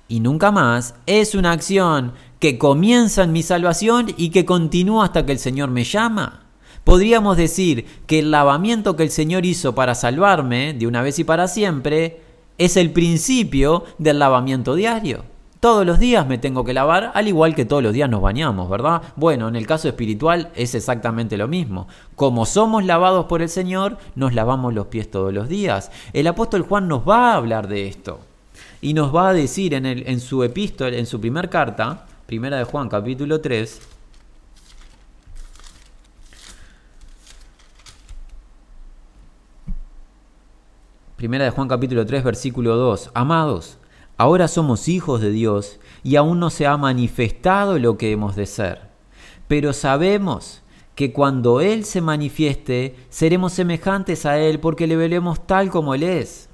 y 0.08 0.20
nunca 0.20 0.51
más, 0.51 0.96
es 1.08 1.34
una 1.34 1.51
acción 1.51 2.13
que 2.39 2.58
comienza 2.58 3.24
en 3.24 3.32
mi 3.32 3.41
salvación 3.41 4.13
y 4.17 4.29
que 4.29 4.46
continúa 4.46 5.05
hasta 5.05 5.25
que 5.25 5.32
el 5.32 5.39
Señor 5.39 5.72
me 5.72 5.84
llama. 5.84 6.44
Podríamos 6.84 7.38
decir 7.38 7.86
que 8.05 8.20
el 8.20 8.29
lavamiento 8.29 8.96
que 8.96 9.03
el 9.03 9.10
Señor 9.10 9.46
hizo 9.46 9.74
para 9.74 9.96
salvarme 9.96 10.74
de 10.74 10.86
una 10.86 11.01
vez 11.01 11.17
y 11.17 11.24
para 11.24 11.48
siempre 11.48 12.22
es 12.60 12.77
el 12.77 12.91
principio 12.91 13.86
del 13.98 14.20
lavamiento 14.20 14.75
diario. 14.75 15.35
Todos 15.66 15.84
los 15.84 15.98
días 15.98 16.28
me 16.28 16.38
tengo 16.38 16.64
que 16.64 16.76
lavar, 16.76 17.10
al 17.16 17.28
igual 17.28 17.56
que 17.56 17.66
todos 17.66 17.82
los 17.82 17.92
días 17.92 18.08
nos 18.08 18.22
bañamos, 18.22 18.70
¿verdad? 18.70 19.02
Bueno, 19.16 19.48
en 19.48 19.56
el 19.56 19.66
caso 19.66 19.88
espiritual 19.88 20.52
es 20.54 20.76
exactamente 20.76 21.38
lo 21.38 21.48
mismo. 21.48 21.88
Como 22.16 22.46
somos 22.46 22.86
lavados 22.86 23.26
por 23.26 23.42
el 23.42 23.50
Señor, 23.50 23.98
nos 24.14 24.36
lavamos 24.36 24.76
los 24.76 24.86
pies 24.86 25.10
todos 25.10 25.34
los 25.34 25.50
días. 25.50 25.90
El 26.14 26.28
apóstol 26.28 26.62
Juan 26.62 26.88
nos 26.88 27.02
va 27.10 27.32
a 27.32 27.38
hablar 27.38 27.68
de 27.68 27.88
esto 27.88 28.20
y 28.80 28.94
nos 28.94 29.16
va 29.16 29.30
a 29.30 29.34
decir 29.34 29.74
en, 29.74 30.20
su 30.20 30.44
epístola, 30.44 30.96
en 30.96 31.08
su 31.08 31.20
primer 31.20 31.50
carta, 31.50 32.06
primera 32.28 32.60
de 32.60 32.66
Juan 32.66 32.88
capítulo 32.88 33.42
3, 33.42 33.82
Primera 41.16 41.46
de 41.46 41.50
Juan 41.50 41.68
capítulo 41.68 42.06
3 42.06 42.24
versículo 42.24 42.76
2. 42.76 43.10
Amados, 43.16 43.80
Ahora 44.18 44.48
somos 44.48 44.88
hijos 44.88 45.20
de 45.20 45.32
Dios 45.32 45.80
y 46.04 46.16
aún 46.16 46.40
no 46.40 46.50
se 46.50 46.66
ha 46.68 46.78
manifestado 46.78 47.80
lo 47.80 47.98
que 47.98 48.12
hemos 48.12 48.36
de 48.36 48.46
ser. 48.46 48.82
Pero 49.48 49.74
sabemos 49.74 50.62
que 50.96 51.12
cuando 51.12 51.60
Él 51.60 51.84
se 51.84 52.00
manifieste, 52.00 52.96
seremos 53.10 53.52
semejantes 53.52 54.26
a 54.26 54.40
Él 54.40 54.60
porque 54.60 54.88
le 54.88 54.96
veremos 54.96 55.46
tal 55.46 55.70
como 55.70 55.94
Él 55.94 56.04
es. 56.04 56.50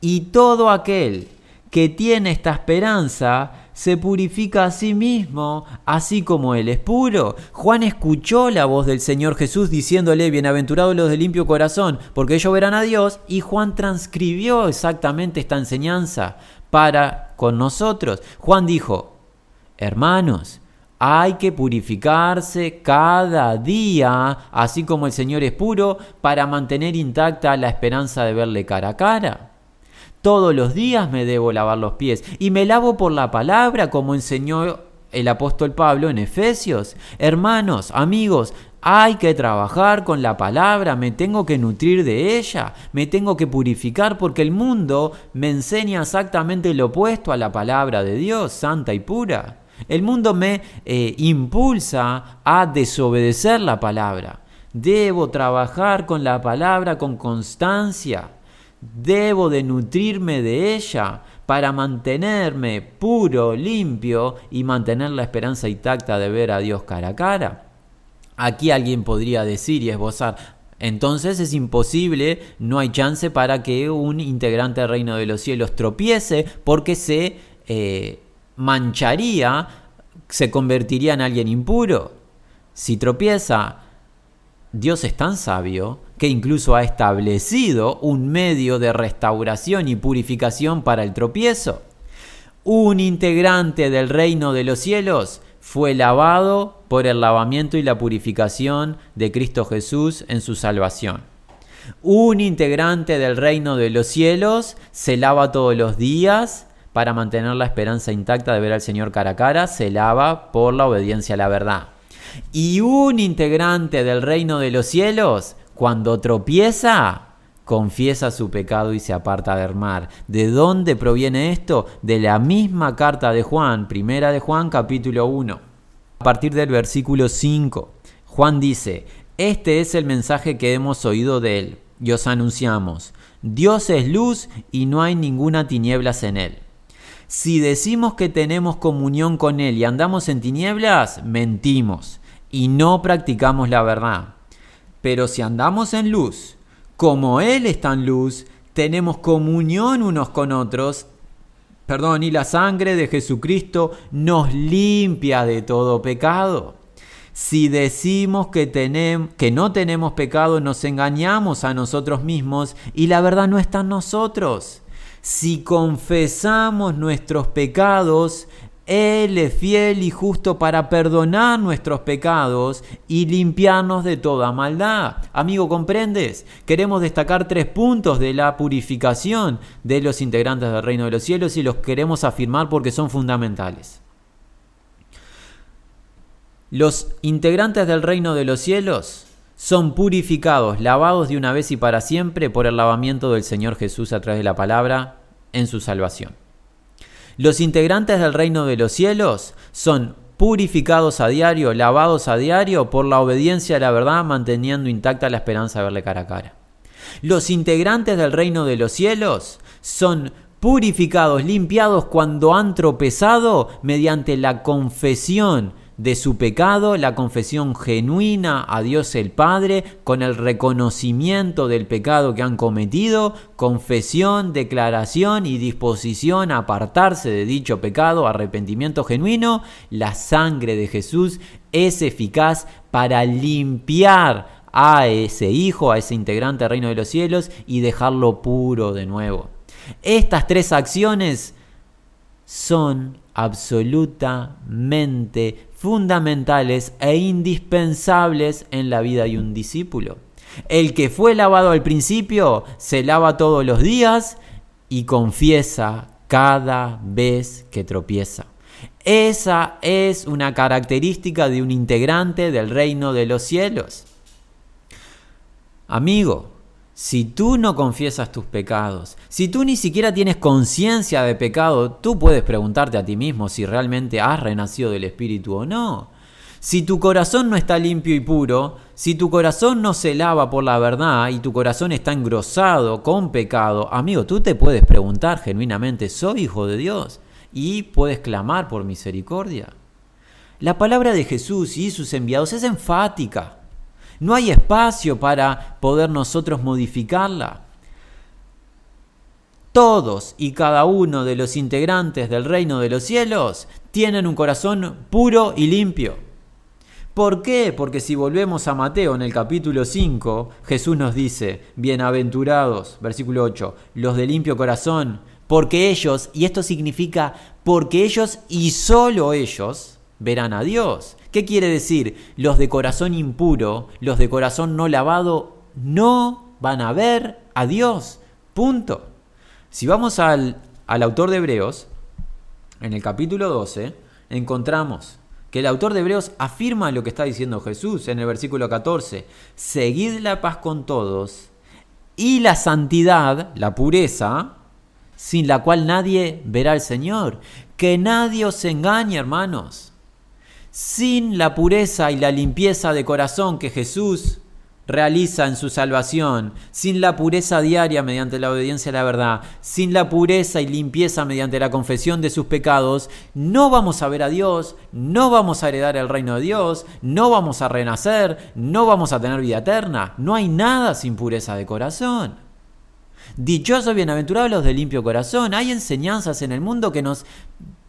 Y 0.00 0.20
todo 0.20 0.70
aquel 0.70 1.28
que 1.70 1.88
tiene 1.88 2.30
esta 2.30 2.52
esperanza 2.52 3.52
se 3.72 3.96
purifica 3.96 4.64
a 4.64 4.70
sí 4.70 4.94
mismo, 4.94 5.64
así 5.84 6.22
como 6.22 6.54
Él 6.54 6.68
es 6.68 6.78
puro. 6.78 7.36
Juan 7.52 7.82
escuchó 7.82 8.50
la 8.50 8.64
voz 8.64 8.86
del 8.86 9.00
Señor 9.00 9.36
Jesús 9.36 9.70
diciéndole, 9.70 10.30
bienaventurados 10.30 10.96
los 10.96 11.10
de 11.10 11.16
limpio 11.16 11.46
corazón, 11.46 11.98
porque 12.14 12.36
ellos 12.36 12.52
verán 12.52 12.74
a 12.74 12.82
Dios, 12.82 13.20
y 13.28 13.40
Juan 13.40 13.74
transcribió 13.74 14.66
exactamente 14.66 15.40
esta 15.40 15.58
enseñanza 15.58 16.38
para 16.70 17.34
con 17.36 17.58
nosotros. 17.58 18.22
Juan 18.38 18.66
dijo, 18.66 19.16
hermanos, 19.76 20.60
hay 20.98 21.34
que 21.34 21.52
purificarse 21.52 22.82
cada 22.82 23.56
día, 23.56 24.38
así 24.50 24.84
como 24.84 25.06
el 25.06 25.12
Señor 25.12 25.44
es 25.44 25.52
puro, 25.52 25.98
para 26.20 26.46
mantener 26.46 26.96
intacta 26.96 27.56
la 27.56 27.68
esperanza 27.68 28.24
de 28.24 28.34
verle 28.34 28.66
cara 28.66 28.90
a 28.90 28.96
cara. 28.96 29.50
Todos 30.22 30.52
los 30.54 30.74
días 30.74 31.10
me 31.10 31.24
debo 31.24 31.52
lavar 31.52 31.78
los 31.78 31.92
pies 31.92 32.24
y 32.40 32.50
me 32.50 32.66
lavo 32.66 32.96
por 32.96 33.12
la 33.12 33.30
palabra, 33.30 33.90
como 33.90 34.14
enseñó 34.14 34.80
el 35.12 35.28
apóstol 35.28 35.72
Pablo 35.72 36.10
en 36.10 36.18
Efesios. 36.18 36.96
Hermanos, 37.18 37.92
amigos, 37.94 38.52
hay 38.80 39.16
que 39.16 39.34
trabajar 39.34 40.04
con 40.04 40.22
la 40.22 40.36
palabra, 40.36 40.94
me 40.94 41.10
tengo 41.10 41.44
que 41.44 41.58
nutrir 41.58 42.04
de 42.04 42.38
ella, 42.38 42.74
me 42.92 43.06
tengo 43.06 43.36
que 43.36 43.46
purificar 43.46 44.18
porque 44.18 44.42
el 44.42 44.50
mundo 44.50 45.12
me 45.32 45.50
enseña 45.50 46.02
exactamente 46.02 46.72
lo 46.74 46.86
opuesto 46.86 47.32
a 47.32 47.36
la 47.36 47.50
palabra 47.50 48.04
de 48.04 48.14
Dios, 48.14 48.52
santa 48.52 48.94
y 48.94 49.00
pura. 49.00 49.58
El 49.88 50.02
mundo 50.02 50.34
me 50.34 50.62
eh, 50.84 51.14
impulsa 51.18 52.40
a 52.44 52.66
desobedecer 52.66 53.60
la 53.60 53.78
palabra. 53.78 54.40
Debo 54.72 55.30
trabajar 55.30 56.06
con 56.06 56.24
la 56.24 56.40
palabra 56.40 56.98
con 56.98 57.16
constancia. 57.16 58.30
Debo 58.80 59.48
de 59.48 59.62
nutrirme 59.62 60.42
de 60.42 60.74
ella 60.74 61.22
para 61.46 61.72
mantenerme 61.72 62.82
puro, 62.82 63.54
limpio 63.54 64.36
y 64.50 64.64
mantener 64.64 65.10
la 65.10 65.22
esperanza 65.22 65.68
intacta 65.68 66.18
de 66.18 66.28
ver 66.28 66.50
a 66.50 66.58
Dios 66.58 66.82
cara 66.82 67.08
a 67.08 67.16
cara. 67.16 67.67
Aquí 68.38 68.70
alguien 68.70 69.02
podría 69.02 69.44
decir 69.44 69.82
y 69.82 69.90
esbozar, 69.90 70.58
entonces 70.78 71.40
es 71.40 71.54
imposible, 71.54 72.40
no 72.60 72.78
hay 72.78 72.90
chance 72.90 73.30
para 73.30 73.64
que 73.64 73.90
un 73.90 74.20
integrante 74.20 74.80
del 74.80 74.90
reino 74.90 75.16
de 75.16 75.26
los 75.26 75.40
cielos 75.40 75.74
tropiece 75.74 76.46
porque 76.62 76.94
se 76.94 77.36
eh, 77.66 78.20
mancharía, 78.54 79.68
se 80.28 80.52
convertiría 80.52 81.14
en 81.14 81.20
alguien 81.20 81.48
impuro. 81.48 82.12
Si 82.74 82.96
tropieza, 82.96 83.80
Dios 84.70 85.02
es 85.02 85.16
tan 85.16 85.36
sabio 85.36 85.98
que 86.16 86.28
incluso 86.28 86.76
ha 86.76 86.84
establecido 86.84 87.98
un 88.00 88.28
medio 88.28 88.78
de 88.78 88.92
restauración 88.92 89.88
y 89.88 89.96
purificación 89.96 90.82
para 90.82 91.02
el 91.02 91.12
tropiezo. 91.12 91.82
Un 92.62 93.00
integrante 93.00 93.90
del 93.90 94.08
reino 94.08 94.52
de 94.52 94.62
los 94.62 94.78
cielos 94.78 95.40
fue 95.60 95.94
lavado 95.94 96.77
por 96.88 97.06
el 97.06 97.20
lavamiento 97.20 97.76
y 97.76 97.82
la 97.82 97.98
purificación 97.98 98.96
de 99.14 99.30
Cristo 99.30 99.64
Jesús 99.64 100.24
en 100.28 100.40
su 100.40 100.54
salvación. 100.54 101.22
Un 102.02 102.40
integrante 102.40 103.18
del 103.18 103.36
reino 103.36 103.76
de 103.76 103.90
los 103.90 104.06
cielos 104.06 104.76
se 104.90 105.16
lava 105.16 105.52
todos 105.52 105.76
los 105.76 105.96
días 105.96 106.66
para 106.92 107.14
mantener 107.14 107.54
la 107.54 107.66
esperanza 107.66 108.12
intacta 108.12 108.52
de 108.54 108.60
ver 108.60 108.72
al 108.72 108.80
Señor 108.80 109.12
cara 109.12 109.30
a 109.30 109.36
cara, 109.36 109.66
se 109.66 109.90
lava 109.90 110.50
por 110.52 110.74
la 110.74 110.86
obediencia 110.86 111.34
a 111.34 111.38
la 111.38 111.48
verdad. 111.48 111.88
Y 112.52 112.80
un 112.80 113.20
integrante 113.20 114.04
del 114.04 114.22
reino 114.22 114.58
de 114.58 114.70
los 114.70 114.86
cielos, 114.86 115.56
cuando 115.74 116.20
tropieza, 116.20 117.28
confiesa 117.64 118.30
su 118.30 118.50
pecado 118.50 118.94
y 118.94 119.00
se 119.00 119.12
aparta 119.12 119.54
del 119.54 119.74
mar. 119.74 120.08
¿De 120.26 120.50
dónde 120.50 120.96
proviene 120.96 121.52
esto? 121.52 121.86
De 122.02 122.18
la 122.18 122.38
misma 122.38 122.96
carta 122.96 123.30
de 123.32 123.42
Juan, 123.42 123.88
primera 123.88 124.32
de 124.32 124.40
Juan 124.40 124.70
capítulo 124.70 125.26
1. 125.26 125.67
A 126.18 126.24
partir 126.24 126.52
del 126.52 126.68
versículo 126.68 127.28
5, 127.28 127.90
Juan 128.26 128.60
dice, 128.60 129.06
este 129.36 129.80
es 129.80 129.94
el 129.94 130.04
mensaje 130.04 130.58
que 130.58 130.74
hemos 130.74 131.04
oído 131.04 131.40
de 131.40 131.58
él 131.58 131.78
y 132.00 132.12
os 132.12 132.26
anunciamos, 132.26 133.14
Dios 133.42 133.88
es 133.90 134.08
luz 134.08 134.48
y 134.72 134.86
no 134.86 135.02
hay 135.02 135.14
ninguna 135.14 135.68
tinieblas 135.68 136.22
en 136.24 136.36
él. 136.36 136.58
Si 137.28 137.60
decimos 137.60 138.14
que 138.14 138.30
tenemos 138.30 138.76
comunión 138.76 139.36
con 139.36 139.60
Él 139.60 139.76
y 139.76 139.84
andamos 139.84 140.30
en 140.30 140.40
tinieblas, 140.40 141.22
mentimos 141.24 142.20
y 142.50 142.68
no 142.68 143.02
practicamos 143.02 143.68
la 143.68 143.82
verdad. 143.82 144.34
Pero 145.02 145.28
si 145.28 145.42
andamos 145.42 145.92
en 145.92 146.10
luz, 146.10 146.56
como 146.96 147.42
Él 147.42 147.66
está 147.66 147.92
en 147.92 148.06
luz, 148.06 148.46
tenemos 148.72 149.18
comunión 149.18 150.02
unos 150.02 150.30
con 150.30 150.52
otros, 150.52 151.06
perdón, 151.88 152.22
y 152.22 152.30
la 152.30 152.44
sangre 152.44 152.96
de 152.96 153.08
Jesucristo 153.08 153.92
nos 154.10 154.52
limpia 154.52 155.46
de 155.46 155.62
todo 155.62 156.02
pecado. 156.02 156.74
Si 157.32 157.68
decimos 157.68 158.48
que, 158.48 158.66
tenemos, 158.66 159.30
que 159.38 159.50
no 159.50 159.72
tenemos 159.72 160.12
pecado, 160.12 160.60
nos 160.60 160.84
engañamos 160.84 161.64
a 161.64 161.72
nosotros 161.72 162.22
mismos 162.22 162.76
y 162.92 163.06
la 163.06 163.22
verdad 163.22 163.48
no 163.48 163.58
está 163.58 163.80
en 163.80 163.88
nosotros. 163.88 164.82
Si 165.22 165.62
confesamos 165.62 166.94
nuestros 166.94 167.46
pecados, 167.46 168.48
él 168.88 169.36
es 169.36 169.52
fiel 169.52 170.02
y 170.02 170.10
justo 170.10 170.58
para 170.58 170.88
perdonar 170.88 171.60
nuestros 171.60 172.00
pecados 172.00 172.82
y 173.06 173.26
limpiarnos 173.26 174.02
de 174.02 174.16
toda 174.16 174.50
maldad. 174.50 175.16
Amigo, 175.34 175.68
¿comprendes? 175.68 176.46
Queremos 176.64 177.02
destacar 177.02 177.46
tres 177.46 177.66
puntos 177.66 178.18
de 178.18 178.32
la 178.32 178.56
purificación 178.56 179.60
de 179.84 180.00
los 180.00 180.22
integrantes 180.22 180.72
del 180.72 180.82
reino 180.82 181.04
de 181.04 181.10
los 181.10 181.22
cielos 181.22 181.58
y 181.58 181.62
los 181.62 181.76
queremos 181.76 182.24
afirmar 182.24 182.70
porque 182.70 182.90
son 182.90 183.10
fundamentales. 183.10 184.00
Los 186.70 187.08
integrantes 187.20 187.86
del 187.86 188.00
reino 188.00 188.34
de 188.34 188.46
los 188.46 188.58
cielos 188.58 189.26
son 189.54 189.94
purificados, 189.94 190.80
lavados 190.80 191.28
de 191.28 191.36
una 191.36 191.52
vez 191.52 191.70
y 191.72 191.76
para 191.76 192.00
siempre 192.00 192.48
por 192.48 192.66
el 192.66 192.78
lavamiento 192.78 193.34
del 193.34 193.44
Señor 193.44 193.76
Jesús 193.76 194.14
a 194.14 194.22
través 194.22 194.38
de 194.38 194.44
la 194.44 194.56
palabra 194.56 195.16
en 195.52 195.66
su 195.66 195.80
salvación. 195.80 196.47
Los 197.38 197.60
integrantes 197.60 198.18
del 198.18 198.34
reino 198.34 198.66
de 198.66 198.76
los 198.76 198.90
cielos 198.90 199.54
son 199.70 200.16
purificados 200.36 201.20
a 201.20 201.28
diario, 201.28 201.72
lavados 201.72 202.26
a 202.26 202.36
diario 202.36 202.90
por 202.90 203.04
la 203.04 203.20
obediencia 203.20 203.76
a 203.76 203.78
la 203.78 203.92
verdad, 203.92 204.24
manteniendo 204.24 204.90
intacta 204.90 205.30
la 205.30 205.36
esperanza 205.36 205.78
de 205.78 205.84
verle 205.84 206.02
cara 206.02 206.22
a 206.22 206.26
cara. 206.26 206.54
Los 207.22 207.50
integrantes 207.50 208.18
del 208.18 208.32
reino 208.32 208.64
de 208.64 208.76
los 208.76 208.90
cielos 208.90 209.60
son 209.80 210.32
purificados, 210.58 211.44
limpiados 211.44 212.06
cuando 212.06 212.56
han 212.56 212.74
tropezado 212.74 213.68
mediante 213.82 214.36
la 214.36 214.64
confesión 214.64 215.74
de 215.98 216.14
su 216.14 216.36
pecado, 216.36 216.96
la 216.96 217.16
confesión 217.16 217.74
genuina 217.74 218.64
a 218.68 218.82
Dios 218.82 219.16
el 219.16 219.32
Padre, 219.32 219.84
con 220.04 220.22
el 220.22 220.36
reconocimiento 220.36 221.66
del 221.66 221.88
pecado 221.88 222.34
que 222.34 222.42
han 222.42 222.56
cometido, 222.56 223.34
confesión, 223.56 224.52
declaración 224.52 225.44
y 225.44 225.58
disposición 225.58 226.52
a 226.52 226.58
apartarse 226.58 227.30
de 227.30 227.44
dicho 227.44 227.80
pecado, 227.80 228.28
arrepentimiento 228.28 229.02
genuino, 229.02 229.64
la 229.90 230.14
sangre 230.14 230.76
de 230.76 230.86
Jesús 230.86 231.40
es 231.72 232.00
eficaz 232.00 232.68
para 232.92 233.24
limpiar 233.24 234.62
a 234.72 235.08
ese 235.08 235.50
hijo, 235.50 235.90
a 235.90 235.98
ese 235.98 236.14
integrante 236.14 236.62
del 236.62 236.70
reino 236.70 236.88
de 236.88 236.94
los 236.94 237.08
cielos 237.08 237.50
y 237.66 237.80
dejarlo 237.80 238.40
puro 238.40 238.92
de 238.92 239.04
nuevo. 239.04 239.50
Estas 240.02 240.46
tres 240.46 240.70
acciones 240.70 241.54
son 242.44 243.18
absolutamente 243.38 245.68
fundamentales 245.72 246.92
e 246.98 247.14
indispensables 247.14 248.66
en 248.72 248.90
la 248.90 249.00
vida 249.00 249.22
de 249.24 249.38
un 249.38 249.54
discípulo. 249.54 250.18
El 250.68 250.92
que 250.92 251.08
fue 251.08 251.36
lavado 251.36 251.70
al 251.70 251.84
principio 251.84 252.64
se 252.78 253.04
lava 253.04 253.36
todos 253.36 253.64
los 253.64 253.80
días 253.80 254.38
y 254.88 255.04
confiesa 255.04 256.08
cada 256.26 256.98
vez 257.04 257.64
que 257.70 257.84
tropieza. 257.84 258.46
Esa 259.04 259.78
es 259.82 260.26
una 260.26 260.52
característica 260.52 261.48
de 261.48 261.62
un 261.62 261.70
integrante 261.70 262.50
del 262.50 262.70
reino 262.70 263.12
de 263.12 263.26
los 263.26 263.44
cielos. 263.44 264.04
Amigo, 265.86 266.57
si 267.00 267.24
tú 267.24 267.58
no 267.58 267.76
confiesas 267.76 268.32
tus 268.32 268.44
pecados, 268.44 269.16
si 269.28 269.46
tú 269.46 269.62
ni 269.62 269.76
siquiera 269.76 270.12
tienes 270.12 270.34
conciencia 270.34 271.22
de 271.22 271.36
pecado, 271.36 271.92
tú 271.92 272.18
puedes 272.18 272.42
preguntarte 272.42 272.98
a 272.98 273.04
ti 273.04 273.14
mismo 273.14 273.48
si 273.48 273.64
realmente 273.64 274.20
has 274.20 274.40
renacido 274.40 274.90
del 274.90 275.04
Espíritu 275.04 275.54
o 275.54 275.64
no. 275.64 276.08
Si 276.58 276.82
tu 276.82 276.98
corazón 276.98 277.50
no 277.50 277.56
está 277.56 277.78
limpio 277.78 278.16
y 278.16 278.20
puro, 278.20 278.78
si 278.94 279.14
tu 279.14 279.30
corazón 279.30 279.80
no 279.80 279.94
se 279.94 280.16
lava 280.16 280.50
por 280.50 280.64
la 280.64 280.80
verdad 280.80 281.28
y 281.28 281.38
tu 281.38 281.52
corazón 281.52 281.92
está 281.92 282.10
engrosado 282.10 283.04
con 283.04 283.30
pecado, 283.30 283.94
amigo, 283.94 284.26
tú 284.26 284.40
te 284.40 284.56
puedes 284.56 284.84
preguntar 284.84 285.38
genuinamente, 285.38 286.08
¿soy 286.08 286.40
hijo 286.40 286.66
de 286.66 286.78
Dios? 286.78 287.20
Y 287.52 287.84
puedes 287.84 288.18
clamar 288.18 288.66
por 288.66 288.82
misericordia. 288.82 289.68
La 290.58 290.78
palabra 290.78 291.12
de 291.12 291.22
Jesús 291.22 291.76
y 291.76 291.92
sus 291.92 292.12
enviados 292.12 292.52
es 292.52 292.64
enfática. 292.64 293.57
No 294.20 294.34
hay 294.34 294.50
espacio 294.50 295.20
para 295.20 295.78
poder 295.80 296.10
nosotros 296.10 296.62
modificarla. 296.62 297.62
Todos 299.72 300.34
y 300.38 300.52
cada 300.52 300.84
uno 300.84 301.24
de 301.24 301.36
los 301.36 301.56
integrantes 301.56 302.28
del 302.28 302.44
reino 302.44 302.80
de 302.80 302.90
los 302.90 303.04
cielos 303.04 303.68
tienen 303.90 304.26
un 304.26 304.34
corazón 304.34 304.96
puro 305.10 305.54
y 305.56 305.66
limpio. 305.66 306.16
¿Por 307.14 307.42
qué? 307.42 307.72
Porque 307.76 308.00
si 308.00 308.14
volvemos 308.14 308.68
a 308.68 308.74
Mateo 308.74 309.14
en 309.14 309.22
el 309.22 309.32
capítulo 309.32 309.84
5, 309.84 310.50
Jesús 310.64 310.96
nos 310.96 311.14
dice, 311.14 311.62
bienaventurados, 311.74 312.98
versículo 313.00 313.42
8, 313.42 313.74
los 313.94 314.16
de 314.16 314.26
limpio 314.26 314.56
corazón, 314.56 315.20
porque 315.48 315.90
ellos, 315.90 316.30
y 316.32 316.44
esto 316.44 316.62
significa, 316.62 317.34
porque 317.64 318.04
ellos 318.04 318.38
y 318.48 318.70
solo 318.70 319.32
ellos 319.32 319.98
verán 320.20 320.52
a 320.52 320.62
Dios. 320.62 321.16
¿Qué 321.30 321.44
quiere 321.44 321.68
decir? 321.68 322.16
Los 322.36 322.58
de 322.58 322.68
corazón 322.68 323.14
impuro, 323.14 323.88
los 324.00 324.18
de 324.18 324.30
corazón 324.30 324.76
no 324.76 324.88
lavado, 324.88 325.58
no 325.74 326.54
van 326.60 326.80
a 326.80 326.92
ver 326.92 327.38
a 327.54 327.66
Dios. 327.66 328.20
Punto. 328.54 329.08
Si 329.70 329.86
vamos 329.86 330.18
al, 330.18 330.60
al 330.86 331.02
autor 331.02 331.30
de 331.30 331.36
Hebreos, 331.36 331.86
en 332.80 332.92
el 332.92 333.02
capítulo 333.02 333.48
12, 333.48 333.94
encontramos 334.30 335.18
que 335.50 335.60
el 335.60 335.66
autor 335.66 335.94
de 335.94 336.00
Hebreos 336.00 336.32
afirma 336.38 336.92
lo 336.92 337.02
que 337.02 337.08
está 337.10 337.24
diciendo 337.24 337.60
Jesús 337.60 338.08
en 338.08 338.18
el 338.18 338.26
versículo 338.26 338.68
14. 338.68 339.26
Seguid 339.54 340.20
la 340.20 340.40
paz 340.40 340.58
con 340.58 340.86
todos 340.86 341.48
y 342.16 342.40
la 342.40 342.56
santidad, 342.56 343.50
la 343.54 343.74
pureza, 343.74 344.54
sin 345.16 345.46
la 345.46 345.62
cual 345.62 345.86
nadie 345.86 346.42
verá 346.44 346.72
al 346.72 346.80
Señor. 346.80 347.40
Que 347.76 347.96
nadie 347.96 348.44
os 348.44 348.64
engañe, 348.64 349.16
hermanos. 349.16 349.92
Sin 350.80 351.38
la 351.38 351.56
pureza 351.56 352.12
y 352.12 352.16
la 352.18 352.30
limpieza 352.30 352.92
de 352.92 353.04
corazón 353.04 353.58
que 353.58 353.68
Jesús 353.68 354.38
realiza 354.86 355.48
en 355.48 355.56
su 355.56 355.70
salvación, 355.70 356.52
sin 356.70 357.00
la 357.00 357.16
pureza 357.16 357.60
diaria 357.60 358.04
mediante 358.04 358.38
la 358.38 358.52
obediencia 358.52 358.90
a 358.90 358.92
la 358.92 359.02
verdad, 359.02 359.40
sin 359.60 359.92
la 359.92 360.08
pureza 360.08 360.60
y 360.60 360.68
limpieza 360.68 361.24
mediante 361.24 361.58
la 361.58 361.72
confesión 361.72 362.20
de 362.20 362.30
sus 362.30 362.46
pecados, 362.46 363.10
no 363.34 363.70
vamos 363.70 364.02
a 364.02 364.08
ver 364.08 364.22
a 364.22 364.28
Dios, 364.28 364.76
no 364.92 365.30
vamos 365.30 365.64
a 365.64 365.68
heredar 365.68 365.96
el 365.96 366.08
reino 366.08 366.36
de 366.36 366.42
Dios, 366.42 366.86
no 367.02 367.28
vamos 367.28 367.60
a 367.60 367.66
renacer, 367.66 368.52
no 368.54 368.86
vamos 368.86 369.12
a 369.12 369.20
tener 369.20 369.40
vida 369.40 369.58
eterna. 369.58 370.14
No 370.16 370.36
hay 370.36 370.46
nada 370.46 370.94
sin 370.94 371.16
pureza 371.16 371.56
de 371.56 371.66
corazón. 371.66 372.36
Dichosos 373.36 373.96
bienaventurados 373.96 374.48
los 374.48 374.62
de 374.62 374.74
limpio 374.74 375.02
corazón. 375.02 375.54
Hay 375.54 375.72
enseñanzas 375.72 376.40
en 376.42 376.52
el 376.52 376.60
mundo 376.60 376.92
que 376.92 377.02
nos 377.02 377.26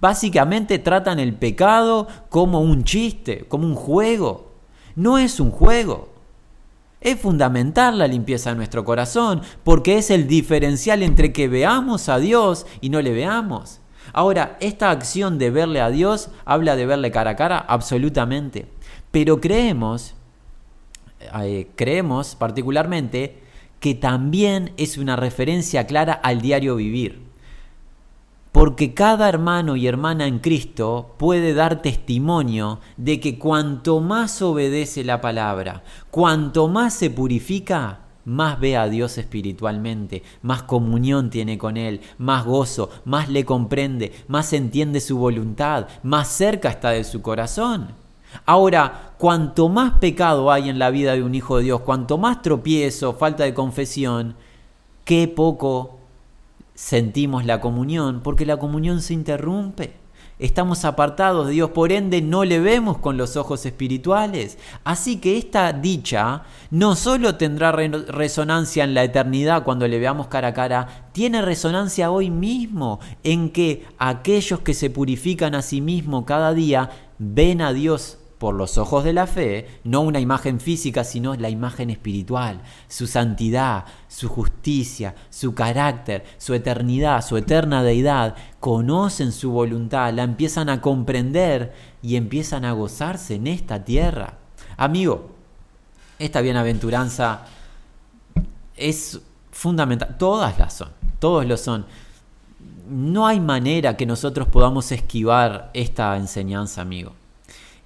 básicamente 0.01 0.79
tratan 0.79 1.19
el 1.19 1.33
pecado 1.33 2.07
como 2.29 2.61
un 2.61 2.83
chiste, 2.83 3.45
como 3.47 3.67
un 3.67 3.75
juego. 3.75 4.51
No 4.95 5.17
es 5.17 5.39
un 5.39 5.51
juego. 5.51 6.09
Es 7.01 7.19
fundamental 7.19 7.97
la 7.97 8.07
limpieza 8.07 8.49
de 8.49 8.57
nuestro 8.57 8.83
corazón 8.83 9.41
porque 9.63 9.97
es 9.97 10.09
el 10.09 10.27
diferencial 10.27 11.01
entre 11.01 11.31
que 11.31 11.47
veamos 11.47 12.09
a 12.09 12.19
Dios 12.19 12.65
y 12.81 12.89
no 12.89 13.01
le 13.01 13.13
veamos. 13.13 13.79
Ahora, 14.11 14.57
esta 14.59 14.89
acción 14.89 15.37
de 15.37 15.51
verle 15.51 15.81
a 15.81 15.89
Dios 15.89 16.29
habla 16.43 16.75
de 16.75 16.85
verle 16.85 17.11
cara 17.11 17.31
a 17.31 17.35
cara 17.35 17.59
absolutamente. 17.59 18.67
Pero 19.11 19.39
creemos, 19.39 20.15
eh, 21.19 21.69
creemos 21.75 22.35
particularmente 22.35 23.43
que 23.79 23.95
también 23.95 24.73
es 24.75 24.97
una 24.97 25.15
referencia 25.15 25.87
clara 25.87 26.13
al 26.13 26.41
diario 26.41 26.75
vivir 26.75 27.28
porque 28.59 28.93
cada 28.93 29.29
hermano 29.29 29.77
y 29.77 29.87
hermana 29.87 30.27
en 30.27 30.39
Cristo 30.39 31.15
puede 31.15 31.53
dar 31.53 31.81
testimonio 31.81 32.81
de 32.97 33.21
que 33.21 33.39
cuanto 33.39 34.01
más 34.01 34.41
obedece 34.41 35.05
la 35.05 35.21
palabra, 35.21 35.81
cuanto 36.11 36.67
más 36.67 36.93
se 36.93 37.09
purifica, 37.09 37.99
más 38.25 38.59
ve 38.59 38.75
a 38.75 38.89
Dios 38.89 39.17
espiritualmente, 39.17 40.23
más 40.41 40.63
comunión 40.63 41.29
tiene 41.29 41.57
con 41.57 41.77
Él, 41.77 42.01
más 42.17 42.43
gozo, 42.43 42.89
más 43.05 43.29
le 43.29 43.45
comprende, 43.45 44.11
más 44.27 44.51
entiende 44.51 44.99
su 44.99 45.17
voluntad, 45.17 45.87
más 46.03 46.27
cerca 46.27 46.67
está 46.67 46.89
de 46.89 47.05
su 47.05 47.21
corazón. 47.21 47.87
Ahora, 48.45 49.13
cuanto 49.17 49.69
más 49.69 49.93
pecado 49.99 50.51
hay 50.51 50.67
en 50.67 50.79
la 50.79 50.89
vida 50.89 51.13
de 51.13 51.23
un 51.23 51.33
hijo 51.33 51.59
de 51.59 51.63
Dios, 51.63 51.79
cuanto 51.79 52.17
más 52.17 52.41
tropiezo, 52.41 53.13
falta 53.13 53.45
de 53.45 53.53
confesión, 53.53 54.35
qué 55.05 55.29
poco 55.29 55.98
sentimos 56.79 57.45
la 57.45 57.59
comunión 57.59 58.21
porque 58.23 58.45
la 58.45 58.55
comunión 58.55 59.01
se 59.01 59.13
interrumpe. 59.13 59.95
Estamos 60.39 60.85
apartados 60.85 61.47
de 61.47 61.51
Dios, 61.51 61.71
por 61.71 61.91
ende 61.91 62.21
no 62.21 62.45
le 62.45 62.61
vemos 62.61 62.99
con 62.99 63.17
los 63.17 63.35
ojos 63.35 63.65
espirituales. 63.65 64.57
Así 64.85 65.17
que 65.17 65.37
esta 65.37 65.73
dicha 65.73 66.43
no 66.71 66.95
solo 66.95 67.35
tendrá 67.35 67.73
resonancia 67.73 68.85
en 68.85 68.93
la 68.93 69.03
eternidad 69.03 69.65
cuando 69.65 69.89
le 69.89 69.99
veamos 69.99 70.27
cara 70.27 70.47
a 70.47 70.53
cara, 70.53 71.09
tiene 71.11 71.41
resonancia 71.41 72.11
hoy 72.11 72.29
mismo 72.29 73.01
en 73.23 73.49
que 73.49 73.85
aquellos 73.97 74.61
que 74.61 74.73
se 74.73 74.89
purifican 74.89 75.55
a 75.55 75.61
sí 75.61 75.81
mismos 75.81 76.23
cada 76.23 76.53
día 76.53 76.91
ven 77.17 77.61
a 77.61 77.73
Dios 77.73 78.18
por 78.39 78.55
los 78.55 78.77
ojos 78.77 79.03
de 79.03 79.11
la 79.11 79.27
fe, 79.27 79.67
no 79.83 79.99
una 79.99 80.21
imagen 80.21 80.61
física, 80.61 81.03
sino 81.03 81.35
la 81.35 81.49
imagen 81.49 81.89
espiritual, 81.89 82.61
su 82.87 83.05
santidad, 83.05 83.83
su 84.07 84.29
justicia, 84.29 85.13
su 85.29 85.53
carácter, 85.53 86.23
su 86.37 86.53
eternidad, 86.53 87.21
su 87.21 87.35
eterna 87.35 87.83
deidad, 87.83 88.35
conocen 88.61 89.33
su 89.33 89.51
voluntad, 89.51 90.13
la 90.13 90.23
empiezan 90.23 90.69
a 90.69 90.79
comprender 90.79 91.73
y 92.01 92.15
empiezan 92.15 92.63
a 92.63 92.71
gozarse 92.71 93.35
en 93.35 93.47
esta 93.47 93.83
tierra. 93.83 94.35
Amigo, 94.77 95.31
esta 96.17 96.39
bienaventuranza 96.39 97.41
es 98.77 99.19
fundamental, 99.51 100.15
todas 100.17 100.57
las 100.57 100.73
son, 100.73 100.91
todos 101.19 101.45
lo 101.45 101.57
son. 101.57 101.85
No 102.89 103.27
hay 103.27 103.41
manera 103.41 103.97
que 103.97 104.05
nosotros 104.05 104.47
podamos 104.47 104.93
esquivar 104.93 105.71
esta 105.73 106.15
enseñanza, 106.15 106.81
amigo 106.81 107.18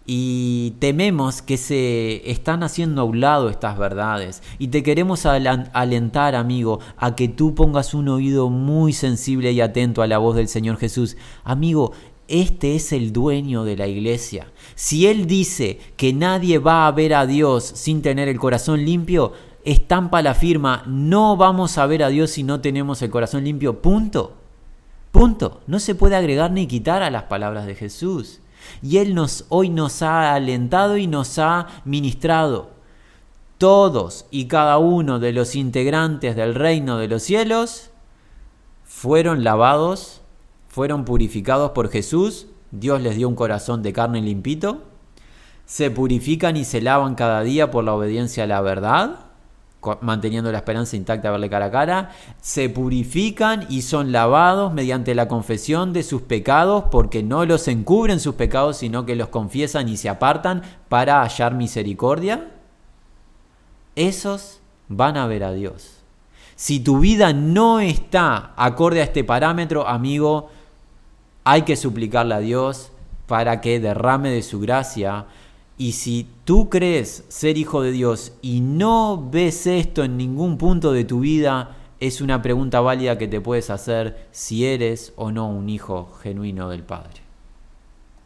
y 0.05 0.71
tememos 0.79 1.41
que 1.41 1.57
se 1.57 2.29
están 2.29 2.63
haciendo 2.63 3.01
a 3.01 3.05
un 3.05 3.21
lado 3.21 3.49
estas 3.49 3.77
verdades. 3.77 4.43
Y 4.59 4.67
te 4.67 4.83
queremos 4.83 5.25
alentar 5.25 6.35
amigo 6.35 6.79
a 6.97 7.15
que 7.15 7.27
tú 7.27 7.55
pongas 7.55 7.93
un 7.93 8.09
oído 8.09 8.49
muy 8.49 8.93
sensible 8.93 9.51
y 9.51 9.61
atento 9.61 10.01
a 10.01 10.07
la 10.07 10.17
voz 10.17 10.35
del 10.35 10.47
Señor 10.47 10.77
Jesús. 10.77 11.15
Amigo 11.43 11.93
este 12.27 12.75
es 12.75 12.93
el 12.93 13.11
dueño 13.11 13.65
de 13.65 13.75
la 13.75 13.87
iglesia. 13.87 14.47
Si 14.75 15.07
él 15.07 15.27
dice 15.27 15.79
que 15.97 16.13
nadie 16.13 16.57
va 16.57 16.87
a 16.87 16.91
ver 16.91 17.13
a 17.13 17.25
Dios 17.25 17.63
sin 17.63 18.01
tener 18.01 18.27
el 18.27 18.39
corazón 18.39 18.85
limpio 18.85 19.33
estampa 19.65 20.21
la 20.21 20.33
firma 20.33 20.83
no 20.87 21.37
vamos 21.37 21.77
a 21.77 21.85
ver 21.85 22.03
a 22.03 22.09
Dios 22.09 22.31
si 22.31 22.43
no 22.43 22.59
tenemos 22.59 23.01
el 23.01 23.09
corazón 23.09 23.43
limpio. 23.43 23.81
Punto. 23.81 24.33
Punto. 25.11 25.61
No 25.67 25.79
se 25.79 25.95
puede 25.95 26.15
agregar 26.15 26.51
ni 26.51 26.67
quitar 26.67 27.03
a 27.03 27.11
las 27.11 27.23
palabras 27.23 27.65
de 27.65 27.75
Jesús 27.75 28.41
y 28.81 28.97
Él 28.97 29.15
nos, 29.15 29.45
hoy 29.49 29.69
nos 29.69 30.01
ha 30.01 30.33
alentado 30.33 30.97
y 30.97 31.07
nos 31.07 31.39
ha 31.39 31.67
ministrado. 31.85 32.71
Todos 33.57 34.25
y 34.29 34.47
cada 34.47 34.77
uno 34.77 35.19
de 35.19 35.31
los 35.31 35.55
integrantes 35.55 36.35
del 36.35 36.55
reino 36.55 36.97
de 36.97 37.07
los 37.07 37.23
cielos 37.23 37.91
fueron 38.83 39.43
lavados, 39.43 40.21
fueron 40.67 41.05
purificados 41.05 41.71
por 41.71 41.89
Jesús. 41.89 42.47
Dios 42.71 43.01
les 43.01 43.15
dio 43.15 43.29
un 43.29 43.35
corazón 43.35 43.83
de 43.83 43.93
carne 43.93 44.21
limpito. 44.21 44.83
Se 45.65 45.91
purifican 45.91 46.57
y 46.57 46.65
se 46.65 46.81
lavan 46.81 47.15
cada 47.15 47.41
día 47.41 47.71
por 47.71 47.83
la 47.83 47.93
obediencia 47.93 48.43
a 48.43 48.47
la 48.47 48.61
verdad. 48.61 49.32
Manteniendo 50.01 50.51
la 50.51 50.59
esperanza 50.59 50.95
intacta 50.95 51.27
de 51.27 51.31
verle 51.31 51.49
cara 51.49 51.65
a 51.65 51.71
cara, 51.71 52.11
se 52.41 52.69
purifican 52.69 53.65
y 53.69 53.81
son 53.81 54.11
lavados 54.11 54.73
mediante 54.73 55.15
la 55.15 55.27
confesión 55.27 55.93
de 55.93 56.03
sus 56.03 56.21
pecados, 56.21 56.85
porque 56.91 57.23
no 57.23 57.45
los 57.45 57.67
encubren 57.67 58.19
sus 58.19 58.35
pecados, 58.35 58.77
sino 58.77 59.05
que 59.05 59.15
los 59.15 59.29
confiesan 59.29 59.89
y 59.89 59.97
se 59.97 60.09
apartan 60.09 60.63
para 60.89 61.21
hallar 61.21 61.53
misericordia, 61.53 62.49
esos 63.95 64.59
van 64.87 65.17
a 65.17 65.27
ver 65.27 65.43
a 65.43 65.53
Dios. 65.53 65.99
Si 66.55 66.79
tu 66.79 66.99
vida 66.99 67.33
no 67.33 67.79
está 67.79 68.53
acorde 68.55 69.01
a 69.01 69.05
este 69.05 69.23
parámetro, 69.23 69.87
amigo, 69.87 70.49
hay 71.43 71.63
que 71.63 71.75
suplicarle 71.75 72.35
a 72.35 72.39
Dios 72.39 72.91
para 73.27 73.61
que 73.61 73.79
derrame 73.79 74.29
de 74.29 74.41
su 74.41 74.59
gracia 74.59 75.25
y 75.83 75.91
si 75.91 76.25
tú 76.45 76.69
crees 76.69 77.25
ser 77.27 77.57
hijo 77.57 77.81
de 77.81 77.91
Dios 77.91 78.31
y 78.41 78.61
no 78.61 79.29
ves 79.29 79.67
esto 79.67 80.05
en 80.05 80.15
ningún 80.15 80.57
punto 80.57 80.93
de 80.93 81.03
tu 81.03 81.19
vida, 81.19 81.75
es 81.99 82.21
una 82.21 82.41
pregunta 82.41 82.79
válida 82.79 83.17
que 83.17 83.27
te 83.27 83.41
puedes 83.41 83.69
hacer 83.69 84.29
si 84.31 84.65
eres 84.65 85.11
o 85.17 85.33
no 85.33 85.49
un 85.49 85.67
hijo 85.67 86.09
genuino 86.23 86.69
del 86.69 86.83
Padre. 86.83 87.22